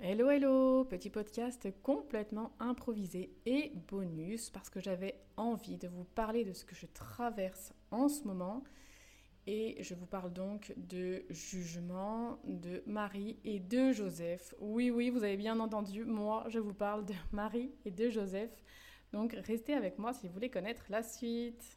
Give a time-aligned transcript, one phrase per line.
[0.00, 6.44] Hello hello, petit podcast complètement improvisé et bonus parce que j'avais envie de vous parler
[6.44, 8.62] de ce que je traverse en ce moment
[9.48, 14.54] et je vous parle donc de jugement de Marie et de Joseph.
[14.60, 18.52] Oui oui, vous avez bien entendu, moi je vous parle de Marie et de Joseph.
[19.12, 21.76] Donc restez avec moi si vous voulez connaître la suite.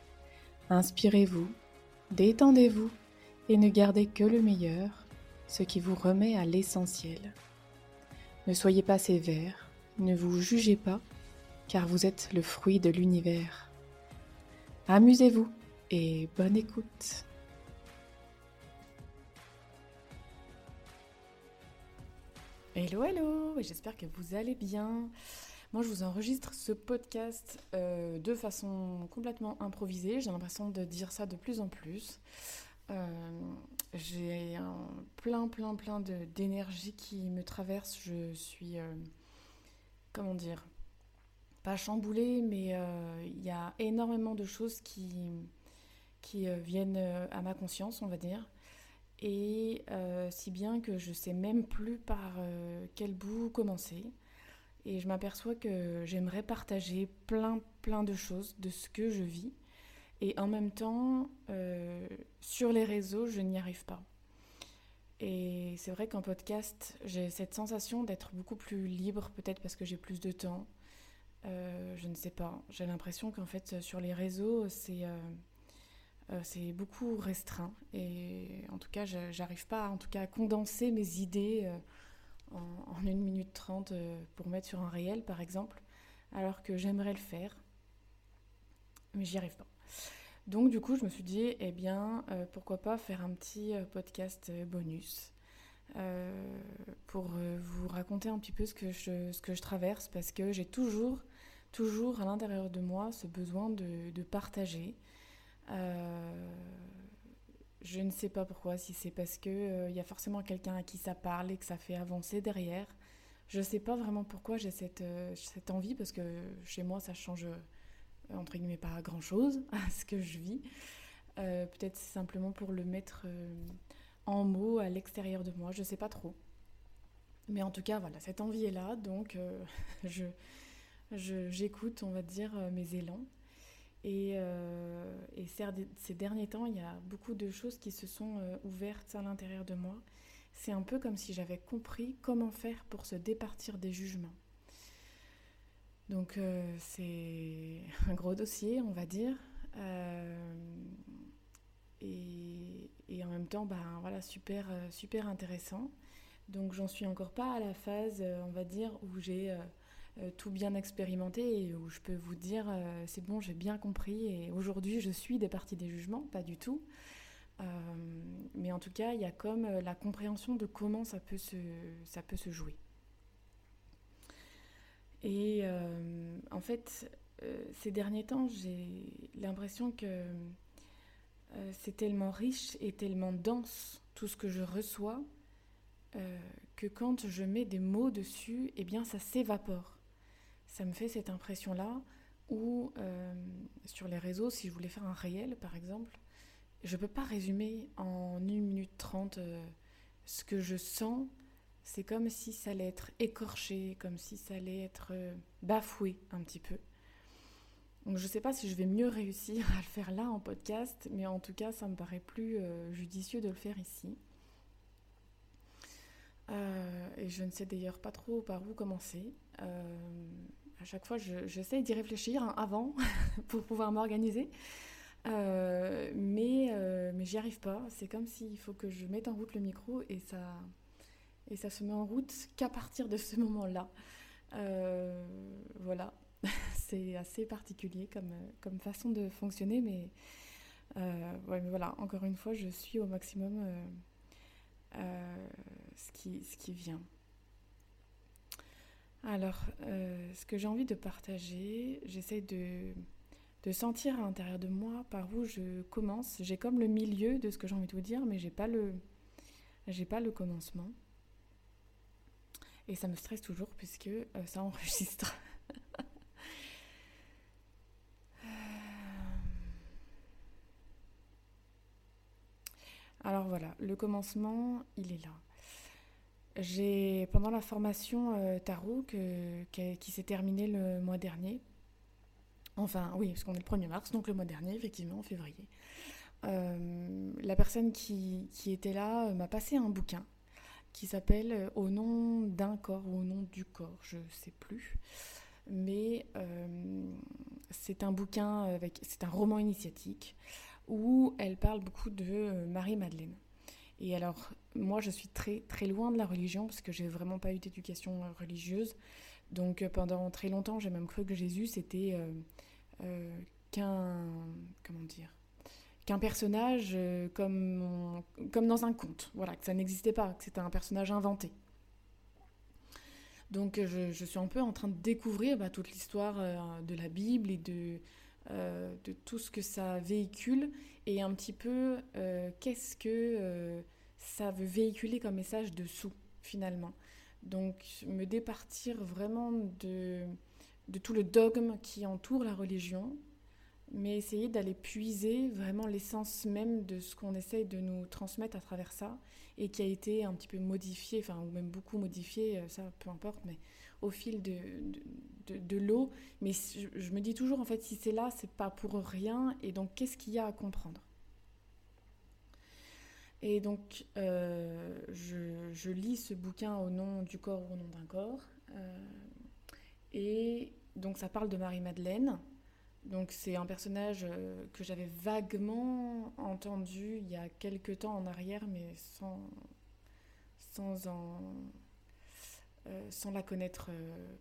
[0.71, 1.51] Inspirez-vous,
[2.11, 2.89] détendez-vous
[3.49, 5.05] et ne gardez que le meilleur,
[5.45, 7.33] ce qui vous remet à l'essentiel.
[8.47, 9.69] Ne soyez pas sévère,
[9.99, 11.01] ne vous jugez pas,
[11.67, 13.69] car vous êtes le fruit de l'univers.
[14.87, 15.51] Amusez-vous
[15.89, 17.25] et bonne écoute.
[22.75, 25.09] Hello, hello, j'espère que vous allez bien.
[25.73, 30.19] Moi, je vous enregistre ce podcast euh, de façon complètement improvisée.
[30.19, 32.19] J'ai l'impression de dire ça de plus en plus.
[32.89, 33.07] Euh,
[33.93, 34.57] j'ai
[35.15, 36.01] plein, plein, plein
[36.35, 37.97] d'énergie qui me traverse.
[38.03, 38.93] Je suis, euh,
[40.11, 40.65] comment dire,
[41.63, 42.75] pas chamboulée, mais
[43.23, 45.07] il y a énormément de choses qui,
[46.21, 46.97] qui viennent
[47.31, 48.49] à ma conscience, on va dire.
[49.21, 49.85] Et
[50.31, 52.33] si bien que je sais même plus par
[52.95, 54.11] quel bout commencer.
[54.85, 59.53] Et je m'aperçois que j'aimerais partager plein, plein de choses de ce que je vis.
[60.21, 62.07] Et en même temps, euh,
[62.39, 64.03] sur les réseaux, je n'y arrive pas.
[65.19, 69.85] Et c'est vrai qu'en podcast, j'ai cette sensation d'être beaucoup plus libre, peut-être parce que
[69.85, 70.67] j'ai plus de temps.
[71.45, 72.61] Euh, je ne sais pas.
[72.69, 77.73] J'ai l'impression qu'en fait, sur les réseaux, c'est euh, c'est beaucoup restreint.
[77.93, 81.71] Et en tout cas, j'arrive pas en tout cas, à condenser mes idées
[82.53, 85.81] en, une 1 minute 30 euh, pour mettre sur un réel, par exemple,
[86.33, 87.55] alors que j'aimerais le faire,
[89.13, 89.67] mais j'y arrive pas.
[90.47, 93.75] Donc du coup, je me suis dit, eh bien, euh, pourquoi pas faire un petit
[93.75, 95.33] euh, podcast bonus
[97.07, 100.53] pour vous raconter un petit peu ce que je, ce que je traverse, parce que
[100.53, 101.19] j'ai toujours,
[101.73, 104.95] toujours à l'intérieur de moi ce besoin de, de partager.
[107.83, 110.83] Je ne sais pas pourquoi, si c'est parce euh, il y a forcément quelqu'un à
[110.83, 112.85] qui ça parle et que ça fait avancer derrière.
[113.47, 116.21] Je ne sais pas vraiment pourquoi j'ai cette, euh, cette envie, parce que
[116.63, 120.61] chez moi, ça change, euh, entre guillemets, pas grand-chose à ce que je vis.
[121.35, 123.25] Peut-être simplement pour le mettre
[124.27, 126.35] en mots à l'extérieur de moi, je ne sais pas trop.
[127.47, 129.39] Mais en tout cas, voilà, cette envie est là, donc
[130.03, 130.25] je,
[131.09, 133.21] j'écoute, on va dire, mes élans.
[134.03, 135.05] Et, euh,
[135.97, 139.21] ces, derniers temps, il y a beaucoup de choses qui se sont euh, ouvertes à
[139.21, 139.95] l'intérieur de moi.
[140.53, 144.33] C'est un peu comme si j'avais compris comment faire pour se départir des jugements.
[146.09, 149.35] Donc euh, c'est un gros dossier, on va dire.
[152.01, 152.89] Et,
[153.23, 155.91] en même temps, ben, voilà, super, super intéressant.
[156.49, 159.55] Donc j'en suis encore pas à la phase, on va dire, où j'ai
[160.37, 164.27] tout bien expérimenté et où je peux vous dire euh, c'est bon, j'ai bien compris
[164.27, 166.81] et aujourd'hui je suis des parties des jugements, pas du tout.
[167.59, 167.63] Euh,
[168.55, 171.57] mais en tout cas, il y a comme la compréhension de comment ça peut se,
[172.05, 172.75] ça peut se jouer.
[175.23, 175.63] Et
[176.49, 177.15] en fait,
[177.73, 180.25] ces derniers temps, j'ai l'impression que
[181.73, 185.21] c'est tellement riche et tellement dense tout ce que je reçois
[186.75, 190.00] que quand je mets des mots dessus, eh bien ça s'évapore
[190.71, 192.01] ça me fait cette impression-là
[192.49, 193.33] où euh,
[193.85, 196.17] sur les réseaux, si je voulais faire un réel par exemple,
[196.83, 199.63] je ne peux pas résumer en 1 minute 30 euh,
[200.25, 201.27] ce que je sens.
[201.83, 206.41] C'est comme si ça allait être écorché, comme si ça allait être euh, bafoué un
[206.41, 206.77] petit peu.
[208.05, 210.39] Donc je ne sais pas si je vais mieux réussir à le faire là en
[210.39, 212.57] podcast, mais en tout cas ça me paraît plus
[212.93, 214.17] judicieux de le faire ici.
[216.49, 219.35] et je ne sais d'ailleurs pas trop par où commencer
[220.81, 222.95] à chaque fois, j'essaie d'y réfléchir hein, avant
[223.47, 224.49] pour pouvoir m'organiser.
[225.27, 227.85] Euh, mais euh, mais j'y arrive pas.
[227.89, 230.55] C'est comme s'il faut que je mette en route le micro et ça,
[231.49, 233.89] et ça se met en route qu'à partir de ce moment-là.
[235.79, 236.13] voilà,
[236.75, 240.09] c'est assez particulier comme, comme façon de fonctionner, mais,
[240.95, 243.63] mais voilà, encore une fois, je suis au maximum
[244.93, 247.01] ce, qui, ce qui vient.
[249.23, 252.93] Alors, euh, ce que j'ai envie de partager, j'essaie de,
[253.71, 256.37] sentir à l'intérieur de moi par où je commence.
[256.39, 258.67] J'ai comme le milieu de ce que j'ai envie de vous dire, mais j'ai pas
[258.67, 258.93] le,
[260.09, 260.91] pas le commencement.
[262.87, 265.35] Et ça me stresse toujours puisque euh, ça enregistre.
[273.23, 275.31] Alors voilà, le commencement, il est là.
[276.57, 278.59] J'ai, pendant la formation euh,
[279.71, 281.61] qui s'est terminée le mois dernier,
[282.75, 285.67] enfin oui, parce qu'on est le 1er mars, donc le mois dernier, effectivement, en février,
[286.45, 290.25] euh, la personne qui, était là euh, m'a passé un bouquin
[290.91, 294.97] qui s'appelle Au nom d'un corps ou au nom du corps, je ne sais plus.
[295.69, 296.25] Mais
[297.69, 300.35] c'est un bouquin, avec, c'est un roman initiatique
[300.89, 303.35] où elle parle beaucoup de Marie-Madeleine.
[304.01, 307.37] Et alors, moi, je suis très, très loin de la religion parce que j'ai vraiment
[307.37, 308.95] pas eu d'éducation euh, religieuse.
[309.51, 312.19] Donc, euh, pendant très longtemps, j'ai même cru que Jésus, c'était
[313.03, 313.39] euh,
[313.69, 314.25] qu'un.
[314.83, 315.29] Comment dire
[316.07, 316.97] Qu'un personnage
[317.35, 319.29] comme, comme dans un conte.
[319.35, 321.51] Voilà, que ça n'existait pas, que c'était un personnage inventé.
[323.51, 327.51] Donc, je, suis un peu en train de découvrir bah, toute l'histoire de la Bible
[327.51, 327.99] et de
[329.25, 330.71] tout ce que ça véhicule
[331.05, 331.97] et un petit peu
[332.59, 333.83] qu'est-ce que
[334.17, 336.93] ça veut véhiculer comme message dessous, finalement.
[337.43, 340.25] Donc, me départir vraiment de,
[340.87, 343.17] de tout le dogme qui entoure la religion,
[343.91, 348.61] mais essayer d'aller puiser vraiment l'essence même de ce qu'on essaye de nous transmettre à
[348.61, 349.17] travers ça,
[349.57, 352.83] et qui a été un petit peu modifié, enfin, ou même beaucoup modifié, euh, ça
[352.99, 353.57] peu importe, mais
[354.01, 354.57] au fil de,
[355.47, 356.11] de, l'eau.
[356.41, 359.55] Mais je, je, me dis toujours, en fait, si c'est là, c'est pas pour rien,
[359.61, 361.01] et donc qu'est-ce qu'il y a à comprendre?
[363.41, 368.05] Et donc, euh, je, lis ce bouquin au nom du corps ou au nom d'un
[368.05, 368.41] corps.
[368.75, 368.97] Euh,
[370.13, 372.37] et donc, ça parle de Marie-Madeleine.
[373.05, 378.27] Donc, c'est un personnage euh, que j'avais vaguement entendu il y a quelques temps en
[378.27, 379.39] arrière, mais sans,
[380.59, 381.39] sans, en,
[383.09, 383.89] sans la connaître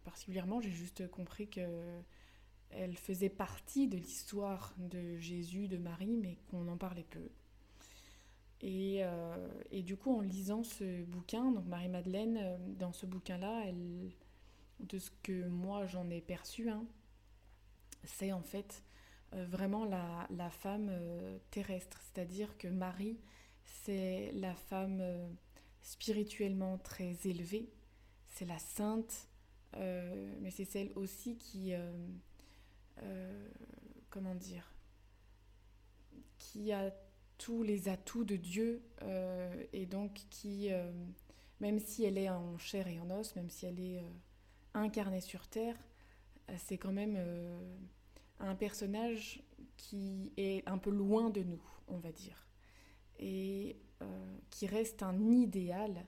[0.05, 0.61] particulièrement.
[0.61, 6.77] J'ai juste compris qu'elle faisait partie de l'histoire de Jésus, de Marie, mais qu'on en
[6.77, 7.29] parlait peu.
[8.63, 14.11] Euh, et, du coup, en lisant ce bouquin, Marie-Madeleine, euh, dans ce bouquin-là, elle,
[14.81, 16.85] de ce que moi j'en ai perçu, hein,
[18.05, 18.83] c'est en fait
[19.35, 20.91] euh, vraiment la femme
[21.51, 22.01] terrestre.
[22.03, 23.19] C'est-à-dire que Marie,
[23.65, 25.03] c'est la femme
[25.83, 27.71] spirituellement très élevée,
[28.31, 29.29] c'est la sainte,
[29.75, 31.73] mais c'est celle aussi qui,
[34.11, 34.73] comment dire,
[36.39, 36.91] qui a
[37.41, 40.93] tous les atouts de Dieu euh, et donc qui, euh,
[41.61, 44.11] même si elle est en chair et en os, même si elle est euh,
[44.75, 45.77] incarnée sur Terre,
[46.59, 47.17] c'est quand même
[48.41, 49.41] un personnage
[49.77, 52.49] qui est un peu loin de nous, on va dire,
[53.21, 53.77] et
[54.51, 56.05] qui reste un idéal,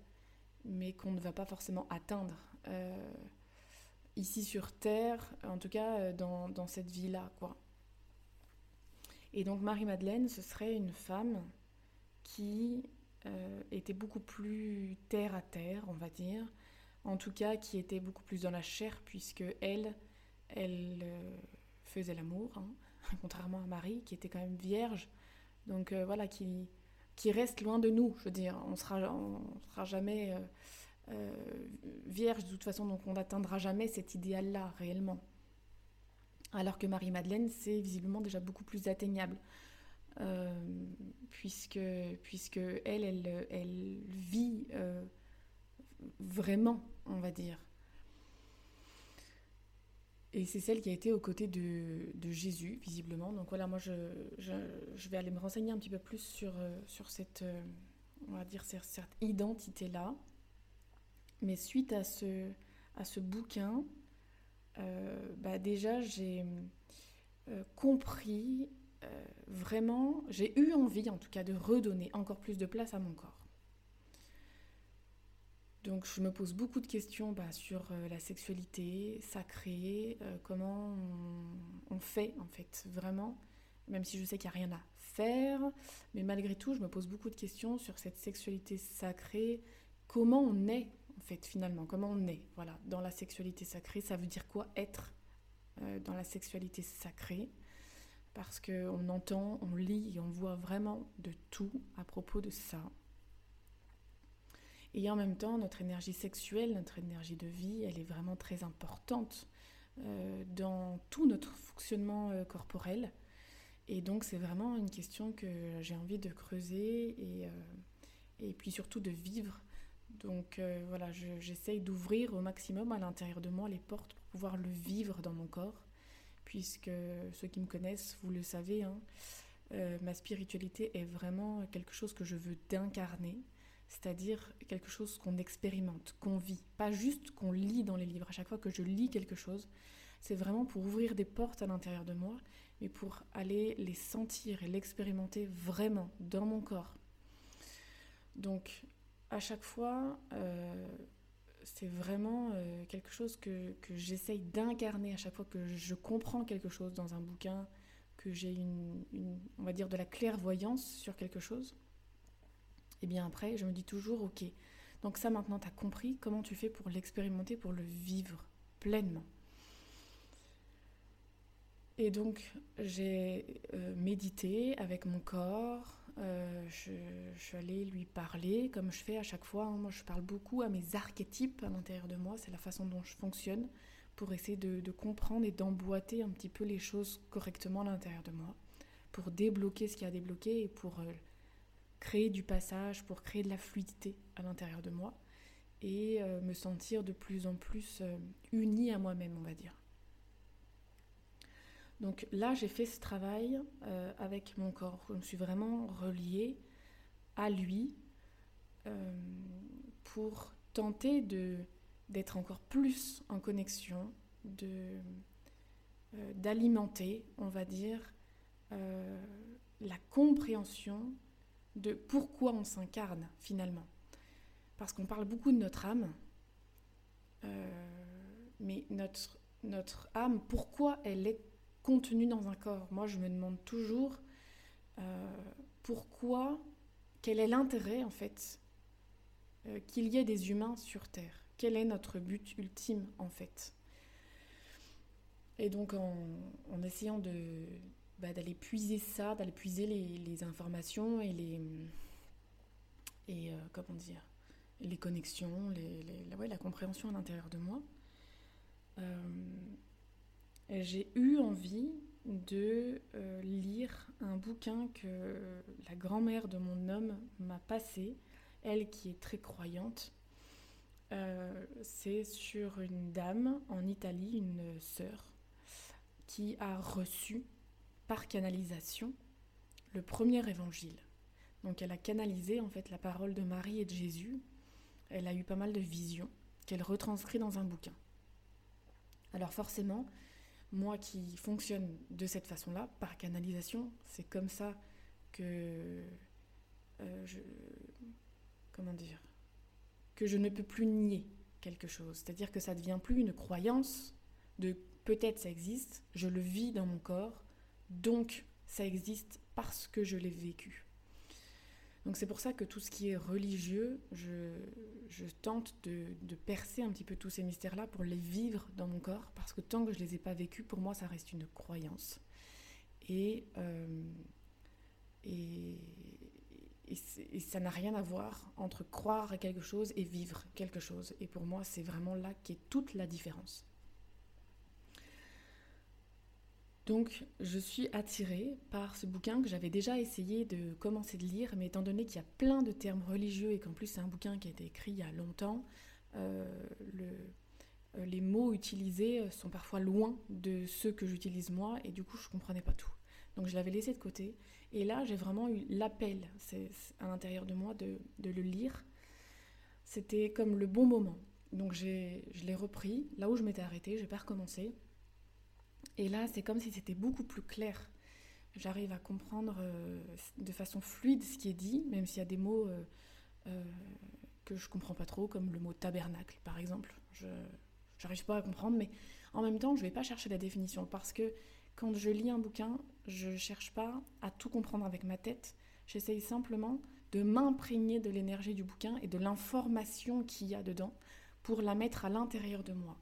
[0.64, 2.34] mais qu'on ne va pas forcément atteindre
[4.16, 7.56] ici sur Terre, en tout cas dans, dans cette vie-là, quoi.
[9.32, 11.42] Et donc Marie-Madeleine, ce serait une femme
[12.22, 12.84] qui
[13.26, 16.44] euh, était beaucoup plus terre à terre, on va dire.
[17.04, 19.94] En tout cas, qui était beaucoup plus dans la chair, puisque elle,
[20.48, 21.36] elle euh,
[21.84, 22.68] faisait l'amour, hein,
[23.22, 25.08] contrairement à Marie, qui était quand même vierge.
[25.66, 26.68] Donc euh, voilà, qui,
[27.22, 28.56] qui reste loin de nous, je veux dire.
[28.68, 30.34] On sera, on sera jamais
[32.06, 35.18] vierge de toute façon, donc on n'atteindra jamais cet idéal-là réellement
[36.52, 39.36] alors que Marie-Madeleine, c'est visiblement déjà beaucoup plus atteignable,
[40.20, 40.52] euh,
[41.30, 41.80] puisque,
[42.22, 45.02] puisque elle, elle, elle vit euh,
[46.20, 47.58] vraiment, on va dire.
[50.34, 53.32] Et c'est celle qui a été aux côtés de, Jésus, visiblement.
[53.32, 53.92] Donc voilà, moi, je,
[55.08, 57.44] vais aller me renseigner un petit peu plus sur, euh, sur cette,
[58.28, 60.14] on va dire, cette identité-là.
[61.42, 62.50] Mais suite à ce,
[62.96, 63.84] à ce bouquin,
[64.78, 66.46] euh, bah déjà j'ai
[67.48, 68.68] euh, compris
[69.02, 72.98] euh, vraiment, j'ai eu envie en tout cas de redonner encore plus de place à
[72.98, 73.41] mon corps.
[75.84, 80.96] Donc je me pose beaucoup de questions bah, sur la sexualité sacrée, comment
[81.90, 83.36] on, fait en fait vraiment,
[83.88, 85.60] même si je sais qu'il n'y a rien à faire,
[86.14, 89.60] mais malgré tout je me pose beaucoup de questions sur cette sexualité sacrée,
[90.12, 94.02] comment on est, en fait, finalement, comment on est, voilà, dans la sexualité sacrée.
[94.02, 95.14] Ça veut dire quoi être
[95.80, 97.50] euh, dans la sexualité sacrée?
[98.34, 102.82] Parce qu'on entend, on lit et on voit vraiment de tout à propos de ça.
[104.94, 108.62] Et en même temps, notre énergie sexuelle, notre énergie de vie, elle est vraiment très
[108.62, 109.48] importante
[109.98, 113.12] euh, dans tout notre fonctionnement euh, corporel.
[113.88, 115.46] Et donc c'est vraiment une question que
[115.80, 117.50] j'ai envie de creuser et, euh,
[118.40, 119.60] et puis surtout de vivre.
[120.10, 124.68] Donc voilà, j'essaye d'ouvrir au maximum à l'intérieur de moi les portes pour pouvoir le
[124.68, 125.82] vivre dans mon corps,
[126.44, 126.90] puisque
[127.32, 128.96] ceux qui me connaissent, vous le savez, hein,
[130.02, 133.42] ma spiritualité est vraiment quelque chose que je veux d'incarner
[133.92, 138.26] c'est-à-dire quelque chose qu'on expérimente, qu'on vit, pas juste qu'on lit dans les livres.
[138.26, 139.68] À chaque fois que je lis quelque chose,
[140.18, 142.38] c'est vraiment pour ouvrir des portes à l'intérieur de moi,
[142.80, 146.96] mais pour aller les sentir et l'expérimenter vraiment dans mon corps.
[148.34, 148.82] Donc,
[149.28, 150.88] à chaque fois, euh,
[151.62, 156.70] c'est vraiment euh, quelque chose que, j'essaye d'incarner à chaque fois que je comprends quelque
[156.70, 157.68] chose dans un bouquin,
[158.16, 159.04] que j'ai une,
[159.58, 161.76] on va dire, de la clairvoyance sur quelque chose
[163.02, 164.44] et bien après, je me dis toujours, ok,
[165.02, 168.44] donc ça maintenant, tu as compris comment tu fais pour l'expérimenter, pour le vivre
[168.80, 169.24] pleinement?
[171.98, 176.92] Et donc, j'ai euh, médité avec mon corps, euh, je,
[177.38, 179.66] suis allée lui parler, comme je fais à chaque fois.
[179.66, 179.76] Hein.
[179.76, 183.02] Moi, je parle beaucoup à mes archétypes à l'intérieur de moi, c'est la façon dont
[183.02, 183.68] je fonctionne
[184.16, 188.22] pour essayer de, de comprendre et d'emboîter un petit peu les choses correctement à l'intérieur
[188.22, 188.54] de moi,
[189.10, 191.12] pour débloquer ce qui a débloqué et pour euh,
[192.02, 195.14] créer du passage, pour créer de la fluidité à l'intérieur de moi
[195.82, 198.18] et euh, me sentir de plus en plus euh,
[198.50, 199.72] unie à moi-même, on va dire.
[202.00, 205.06] Donc là, j'ai fait ce travail euh, avec mon corps.
[205.10, 206.58] Je me suis vraiment reliée
[207.36, 207.94] à lui
[210.02, 211.64] pour tenter de
[212.08, 214.12] d'être encore plus en connexion,
[214.44, 214.98] de
[216.34, 218.12] d'alimenter, on va dire,
[218.70, 221.14] la compréhension
[221.76, 223.86] de pourquoi on s'incarne finalement.
[224.76, 226.12] Parce qu'on parle beaucoup de notre âme,
[227.44, 227.70] euh,
[228.60, 231.40] mais notre, âme, pourquoi elle est
[231.82, 232.88] contenue dans un corps?
[232.90, 234.18] Moi, je me demande toujours
[234.98, 235.52] euh,
[235.82, 236.60] pourquoi,
[237.22, 238.60] quel est l'intérêt en fait
[239.66, 241.46] euh, qu'il y ait des humains sur Terre?
[241.56, 243.74] Quel est notre but ultime en fait?
[245.58, 247.66] Et donc en essayant de,
[248.22, 251.60] bah, d'aller puiser ça, d'aller puiser les, informations et les
[253.26, 254.24] et euh, comment dire
[254.80, 255.72] les connexions,
[256.38, 257.80] la, compréhension à l'intérieur de moi.
[258.98, 259.30] Euh,
[260.70, 261.92] j'ai eu envie
[262.24, 268.16] de euh, lire un bouquin que la grand-mère de mon homme m'a passé,
[268.62, 270.12] elle qui est très croyante.
[271.82, 275.26] c'est sur une dame en Italie, une sœur,
[276.26, 277.44] qui a reçu
[278.12, 279.14] par canalisation
[279.94, 280.98] le premier évangile.
[281.64, 284.42] Donc elle a canalisé en fait la parole de Marie et de Jésus.
[285.08, 286.28] Elle a eu pas mal de visions
[286.66, 287.94] qu'elle retranscrit dans un bouquin.
[289.32, 290.04] Alors forcément,
[290.72, 294.74] moi qui fonctionne de cette façon-là, par canalisation, c'est comme ça
[295.32, 296.04] que
[297.00, 297.38] euh, je
[298.72, 299.22] comment dire
[300.16, 301.26] que je ne peux plus nier
[301.62, 302.16] quelque chose.
[302.16, 304.14] C'est-à-dire que ça devient plus une croyance
[304.58, 304.76] de
[305.06, 307.42] peut-être ça existe, je le vis dans mon corps,
[308.00, 310.84] donc, ça existe parce que je l'ai vécu.
[312.04, 314.50] Donc c'est pour ça que tout ce qui est religieux, je,
[315.40, 319.30] tente de, percer un petit peu tous ces mystères-là pour les vivre dans mon corps,
[319.36, 321.46] parce que tant que je ne les ai pas vécus, pour moi, ça reste une
[321.46, 322.20] croyance.
[323.08, 324.02] Et, euh,
[325.24, 325.78] et,
[327.40, 331.14] ça n'a rien à voir entre croire à quelque chose et vivre quelque chose.
[331.20, 333.64] Et pour moi, c'est vraiment là qu'est toute la différence.
[336.92, 341.54] Donc je suis attirée par ce bouquin que j'avais déjà essayé de commencer de lire,
[341.56, 344.08] mais étant donné qu'il y a plein de termes religieux et qu'en plus c'est un
[344.08, 345.64] bouquin qui a été écrit il y a longtemps,
[346.16, 346.44] euh,
[347.00, 352.18] euh, les mots utilisés sont parfois loin de ceux que j'utilise moi et du coup
[352.18, 352.92] je ne comprenais pas tout.
[353.36, 354.36] Donc je l'avais laissé de côté
[354.74, 356.28] et là j'ai vraiment eu l'appel
[357.00, 358.84] à l'intérieur de moi de, de le lire.
[359.82, 361.16] C'était comme le bon moment.
[361.54, 361.86] Donc je
[362.44, 364.74] l'ai repris là où je m'étais arrêtée, je n'ai pas recommencé.
[365.98, 367.90] Et là, c'est comme si c'était beaucoup plus clair.
[368.56, 370.02] J'arrive à comprendre euh,
[370.38, 372.82] de façon fluide ce qui est dit, même s'il y a des mots euh,
[373.46, 373.64] euh,
[374.44, 376.94] que je comprends pas trop, comme le mot tabernacle, par exemple.
[377.12, 377.26] Je
[378.02, 378.90] n'arrive pas à comprendre, mais
[379.32, 381.32] en même temps, je ne vais pas chercher la définition parce que
[381.76, 385.54] quand je lis un bouquin, je ne cherche pas à tout comprendre avec ma tête.
[385.86, 386.80] J'essaye simplement
[387.12, 390.94] de m'imprégner de l'énergie du bouquin et de l'information qu'il y a dedans
[391.42, 392.98] pour la mettre à l'intérieur de moi.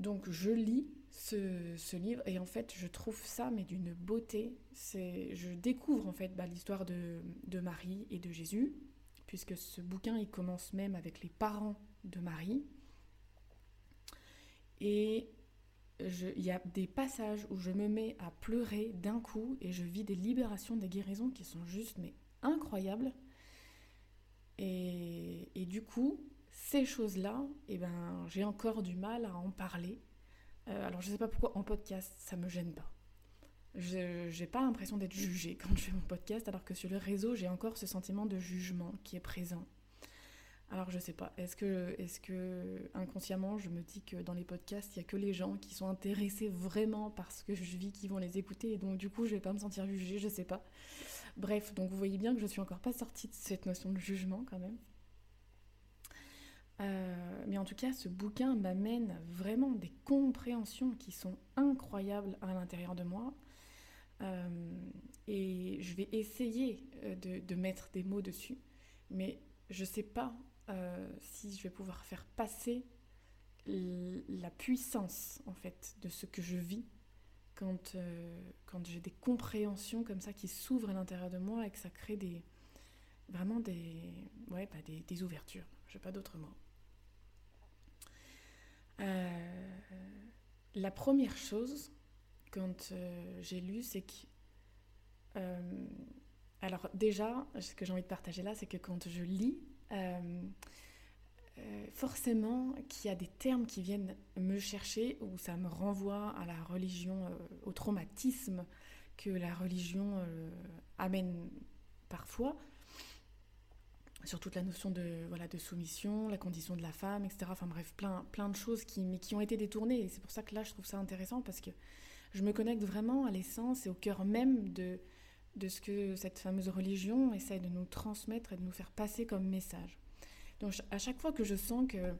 [0.00, 4.56] Donc je lis ce, livre et en fait je trouve ça mais d'une beauté.
[4.72, 7.20] Je découvre en fait bah, l'histoire de,
[7.62, 8.72] Marie et de Jésus,
[9.26, 12.64] puisque ce bouquin il commence même avec les parents de Marie.
[14.80, 15.28] Et
[16.00, 19.84] il y a des passages où je me mets à pleurer d'un coup et je
[19.84, 23.12] vis des libérations, des guérisons qui sont juste mais incroyables.
[24.56, 30.00] Et du coup, ces choses-là, eh ben, j'ai encore du mal à en parler.
[30.68, 32.90] Euh, alors je ne sais pas pourquoi en podcast, ça me gêne pas.
[33.74, 36.96] Je n'ai pas l'impression d'être jugée quand je fais mon podcast, alors que sur le
[36.96, 39.64] réseau, j'ai encore ce sentiment de jugement qui est présent.
[40.72, 44.44] Alors je sais pas, est-ce que, est que inconsciemment je me dis que dans les
[44.44, 47.76] podcasts, il n'y a que les gens qui sont intéressés vraiment par ce que je
[47.76, 50.18] vis qui vont les écouter et donc du coup je vais pas me sentir jugée,
[50.18, 50.64] je sais pas.
[51.36, 53.98] Bref, donc vous voyez bien que je suis encore pas sortie de cette notion de
[53.98, 54.76] jugement quand même.
[56.80, 62.54] Euh, mais en tout cas, ce bouquin m'amène vraiment des compréhensions qui sont incroyables à
[62.54, 63.34] l'intérieur de moi.
[64.22, 64.48] Euh,
[65.26, 68.58] et je vais essayer euh, de, mettre des mots dessus,
[69.10, 70.34] mais je ne sais pas
[71.20, 72.86] si je vais pouvoir faire passer
[73.66, 76.86] la puissance en fait de ce que je vis
[77.56, 77.96] quand,
[78.66, 81.90] quand j'ai des compréhensions comme ça qui s'ouvrent à l'intérieur de moi et que ça
[81.90, 82.44] crée des
[83.30, 85.66] vraiment des ouais bah des, des ouvertures.
[85.88, 86.54] Je n'ai pas d'autres mots.
[89.00, 89.28] Euh,
[90.74, 91.92] la première chose,
[92.50, 94.26] quand euh, j'ai lu, c'est que...
[95.36, 95.86] Euh,
[96.62, 99.58] alors déjà, ce que j'ai envie de partager là, c'est que quand je lis,
[101.94, 106.46] forcément qu'il y a des termes qui viennent me chercher ou ça me renvoie à
[106.46, 107.26] la religion,
[107.64, 108.64] au traumatisme
[109.16, 110.22] que la religion
[110.98, 111.50] amène
[112.08, 112.56] parfois
[114.24, 117.46] sur toute la notion de, voilà, de soumission, la condition de la femme, etc.
[117.50, 120.00] Enfin bref, plein, plein de choses qui, mais qui ont été détournées.
[120.00, 121.70] Et c'est pour ça que là, je trouve ça intéressant parce que
[122.32, 125.00] je me connecte vraiment à l'essence et au cœur même de,
[125.56, 129.26] de ce que cette fameuse religion essaie de nous transmettre et de nous faire passer
[129.26, 129.98] comme message.
[130.60, 132.12] Donc à chaque fois que je sens que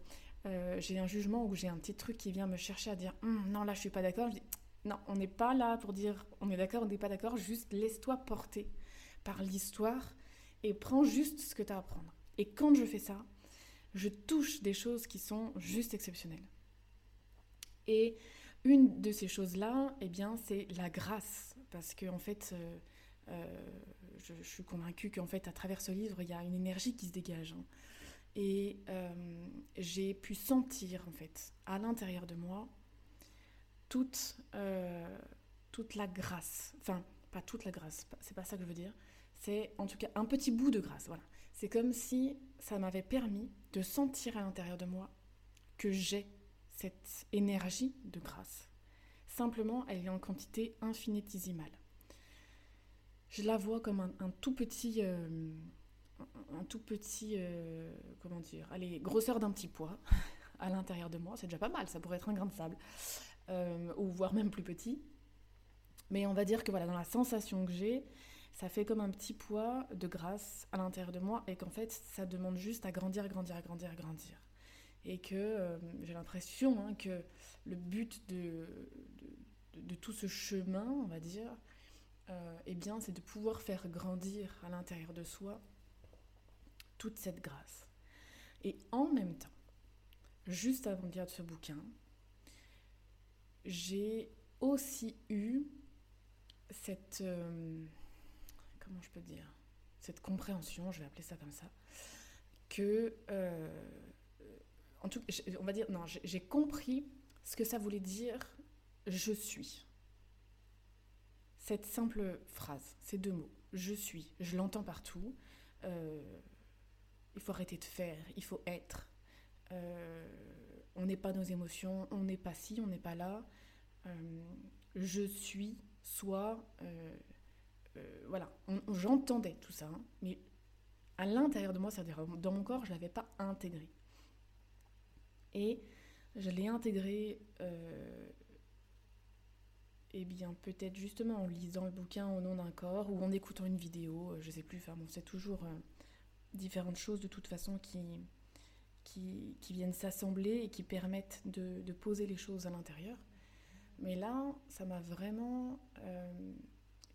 [0.47, 3.15] euh, j'ai un jugement ou j'ai un petit truc qui vient me chercher à dire
[3.23, 4.43] hum, non là je suis pas d'accord, je dis
[4.87, 7.71] non on n'est pas là pour dire on est d'accord, on n'est pas d'accord, juste
[7.73, 8.67] laisse-toi porter
[9.23, 10.03] par l'histoire
[10.63, 12.15] et prends juste ce que tu as à prendre.
[12.39, 13.25] Et quand je fais ça,
[13.95, 16.45] je touche des choses qui sont juste exceptionnelles.
[17.87, 18.17] Et
[18.65, 21.57] une de ces choses-là, eh bien, c'est la grâce.
[21.71, 22.79] Parce que, en fait, euh,
[23.29, 23.71] euh,
[24.19, 27.07] je, suis convaincue qu'en fait, à travers ce livre, il y a une énergie qui
[27.07, 27.53] se dégage.
[27.53, 27.65] Hein.
[28.37, 32.69] Et euh, j'ai pu sentir, en fait, à l'intérieur de moi,
[33.89, 34.37] toute,
[35.73, 36.75] toute la grâce.
[36.81, 38.93] Enfin, pas toute la grâce, c'est pas ça que je veux dire
[39.41, 41.07] c'est en tout cas un petit bout de grâce.
[41.07, 41.23] Voilà.
[41.53, 45.11] C'est comme si ça m'avait permis de sentir à l'intérieur de moi
[45.77, 46.31] que j'ai
[46.73, 48.69] cette énergie de grâce.
[49.27, 51.71] Simplement, elle est en quantité infinitésimale.
[53.29, 55.53] Je la vois comme un, tout petit, euh,
[56.53, 59.99] un tout petit, euh, comment dire, allez, grosseur d'un petit pois
[60.59, 61.37] à l'intérieur de moi.
[61.37, 62.77] C'est déjà pas mal, ça pourrait être un grain de sable,
[63.49, 65.01] euh, ou voire même plus petit.
[66.11, 68.05] Mais on va dire que voilà, dans la sensation que j'ai,
[68.61, 71.91] ça fait comme un petit poids de grâce à l'intérieur de moi et qu'en fait
[71.91, 74.39] ça demande juste à grandir, grandir, grandir, grandir.
[75.07, 77.23] Et que euh, j'ai l'impression hein, que
[77.65, 78.69] le but de,
[79.79, 81.51] de, tout ce chemin, on va dire,
[82.29, 85.59] euh, eh bien c'est de pouvoir faire grandir à l'intérieur de soi
[86.99, 87.87] toute cette grâce.
[88.63, 89.49] Et en même temps,
[90.47, 91.83] juste avant de lire ce bouquin,
[93.65, 95.65] j'ai aussi eu
[96.71, 97.23] cette...
[97.23, 97.87] Euh,
[98.91, 99.55] comment je peux dire,
[100.01, 101.71] cette compréhension, je vais appeler ça comme ça,
[102.69, 103.91] que, euh,
[105.01, 105.23] en tout,
[105.61, 107.07] on va dire, non, j'ai compris
[107.45, 108.39] ce que ça voulait dire
[109.07, 109.87] je suis.
[111.59, 115.37] Cette simple phrase, ces deux mots, je suis, je l'entends partout.
[115.85, 116.41] Euh,
[117.37, 119.09] il faut arrêter de faire, il faut être.
[119.71, 120.29] Euh,
[120.97, 123.47] on n'est pas nos émotions, on n'est pas ci, on n'est pas là.
[124.97, 126.67] je suis, soit
[127.97, 128.51] euh, voilà,
[128.89, 130.39] j'entendais tout ça, hein, mais
[131.19, 133.89] à l'intérieur de moi, c'est-à-dire dans mon corps, je ne l'avais pas intégré.
[135.55, 135.83] Et
[136.37, 138.29] je l'ai intégré, euh,
[140.13, 143.67] eh bien, peut-être justement en lisant le bouquin au nom d'un corps ou en écoutant
[143.67, 145.61] une vidéo, euh, je ne sais plus, enfin bon, c'est toujours
[146.55, 147.99] différentes choses de toute façon qui,
[149.71, 153.19] viennent s'assembler et qui permettent de, poser les choses à l'intérieur.
[153.99, 155.79] Mais là, ça m'a vraiment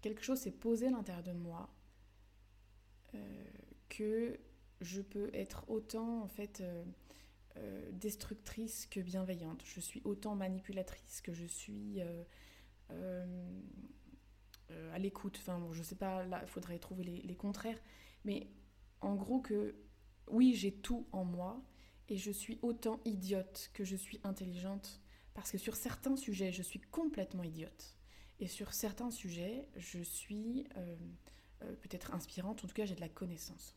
[0.05, 1.67] quelque chose s'est posé à l'intérieur de moi
[3.89, 4.39] que
[4.81, 6.61] je peux être autant en fait
[7.93, 9.63] destructrice que bienveillante.
[9.65, 12.01] Je suis autant manipulatrice que je suis
[12.89, 13.25] à
[14.99, 15.37] l'écoute.
[15.39, 17.79] Enfin, bon, je sais pas, là, il faudrait trouver les, contraires.
[18.25, 18.47] Mais
[19.01, 19.75] en gros que
[20.27, 21.63] oui, j'ai tout en moi
[22.09, 25.01] et je suis autant idiote que je suis intelligente.
[25.33, 27.95] Parce que sur certains sujets, je suis complètement idiote.
[28.39, 30.95] Et sur certains sujets, je suis euh,
[31.63, 33.76] euh, peut-être inspirante, en tout cas j'ai de la connaissance.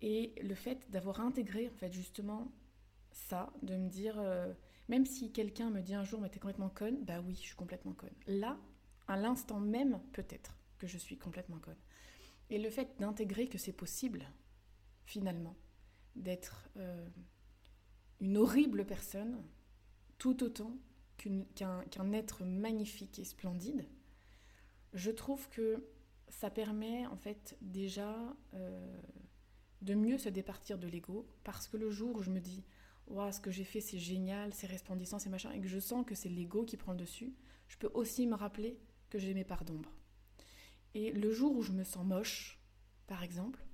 [0.00, 2.52] Et le fait d'avoir intégré en fait justement
[3.12, 4.52] ça, de me dire, euh,
[4.88, 7.56] même si quelqu'un me dit un jour mais t'es complètement conne, bah oui, je suis
[7.56, 8.14] complètement conne.
[8.26, 8.58] Là,
[9.06, 11.78] à l'instant même, peut-être que je suis complètement conne.
[12.50, 14.28] Et le fait d'intégrer que c'est possible,
[15.04, 15.56] finalement,
[16.16, 16.68] d'être
[18.20, 19.42] une horrible personne,
[20.18, 20.76] tout autant
[21.18, 23.86] qu'un être magnifique et splendide,
[24.94, 25.84] je trouve que
[26.28, 28.14] ça permet en fait déjà
[28.54, 29.00] euh,
[29.82, 32.64] de mieux se départir de l'ego, parce que le jour où je me dis
[33.08, 36.04] Waouh, ce que j'ai fait c'est génial, c'est resplendissant, c'est machin, et que je sens
[36.04, 37.32] que c'est l'ego qui prend le dessus,
[37.68, 38.78] je peux aussi me rappeler
[39.10, 39.92] que j'ai mes parts d'ombre.
[40.94, 42.58] Et le jour où je me sens moche,
[43.06, 43.64] par exemple,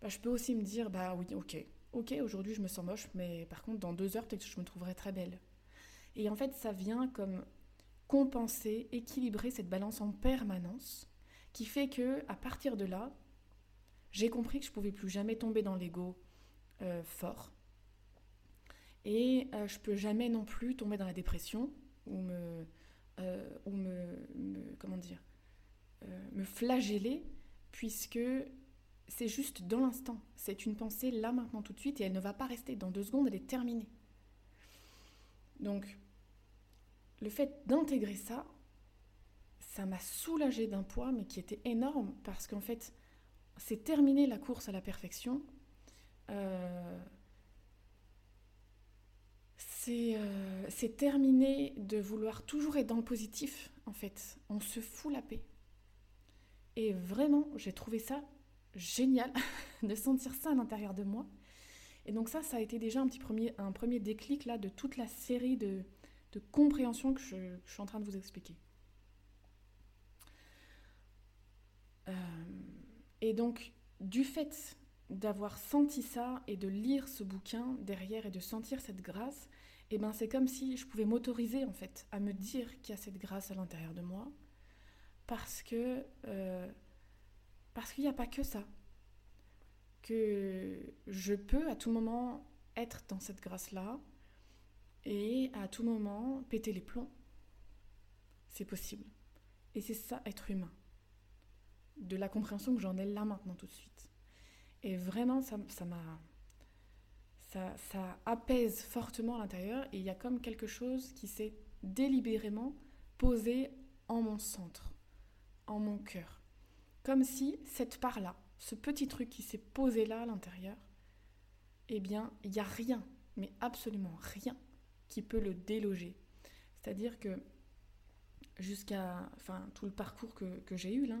[0.00, 3.08] bah, je peux aussi me dire Bah oui, ok, ok, aujourd'hui je me sens moche,
[3.14, 5.38] mais par contre dans deux heures peut-être que je me trouverai très belle.
[6.18, 7.44] Et en fait, ça vient comme
[8.08, 11.08] compenser, équilibrer cette balance en permanence,
[11.52, 13.16] qui fait que à partir de là,
[14.10, 16.18] j'ai compris que je pouvais plus jamais tomber dans l'ego
[16.82, 17.52] euh, fort,
[19.04, 21.70] et euh, je peux jamais non plus tomber dans la dépression
[22.06, 22.66] ou me,
[23.20, 25.22] euh, ou me, comment dire,
[26.32, 27.24] me flageller,
[27.70, 28.18] puisque
[29.08, 30.20] c'est juste dans l'instant.
[30.36, 32.76] C'est une pensée là maintenant tout de suite et elle ne va pas rester.
[32.76, 33.88] Dans deux secondes, elle est terminée.
[35.60, 35.98] Donc,
[37.20, 38.46] le fait d'intégrer ça,
[39.58, 42.92] ça m'a soulagé d'un poids, mais qui était énorme, parce qu'en fait,
[43.56, 45.42] c'est terminé la course à la perfection.
[46.30, 46.98] Euh,
[49.88, 54.38] euh, c'est terminé de vouloir toujours être dans le positif, en fait.
[54.48, 55.42] On se fout la paix.
[56.76, 58.22] Et vraiment, j'ai trouvé ça
[58.74, 59.32] génial
[59.82, 61.26] de sentir ça à l'intérieur de moi.
[62.06, 64.96] Et donc ça, ça a été déjà un petit premier, un déclic là de toute
[64.96, 65.84] la série de,
[66.32, 68.54] de compréhension que je, suis en train de vous expliquer.
[72.08, 72.12] Euh,
[73.20, 74.76] et donc, du fait
[75.10, 79.48] d'avoir senti ça et de lire ce bouquin derrière et de sentir cette grâce,
[79.90, 82.98] eh ben c'est comme si je pouvais m'autoriser en fait à me dire qu'il y
[82.98, 84.30] a cette grâce à l'intérieur de moi,
[85.26, 86.70] parce que euh,
[87.72, 88.64] parce qu'il n'y a pas que ça,
[90.02, 93.98] que je peux à tout moment être dans cette grâce là,
[95.08, 97.10] et à tout moment péter les plombs.
[98.50, 99.06] C'est possible.
[99.74, 100.70] Et c'est ça, être humain.
[101.96, 104.10] De la compréhension que j'en ai là maintenant tout de suite.
[104.82, 106.20] Et vraiment, ça, ça m'a.
[107.48, 111.54] Ça, ça, apaise fortement à l'intérieur et il y a comme quelque chose qui s'est
[111.82, 112.76] délibérément
[113.16, 113.70] posé
[114.08, 114.92] en mon centre,
[115.66, 116.42] en mon cœur.
[117.02, 120.76] Comme si cette part-là, ce petit truc qui s'est posé là à l'intérieur,
[121.88, 123.02] eh bien, il n'y a rien,
[123.38, 124.54] mais absolument rien
[125.08, 126.14] qui peut le déloger.
[126.80, 127.40] C'est-à-dire que
[128.58, 131.18] jusqu'à enfin, tout le parcours que, que j'ai eu là,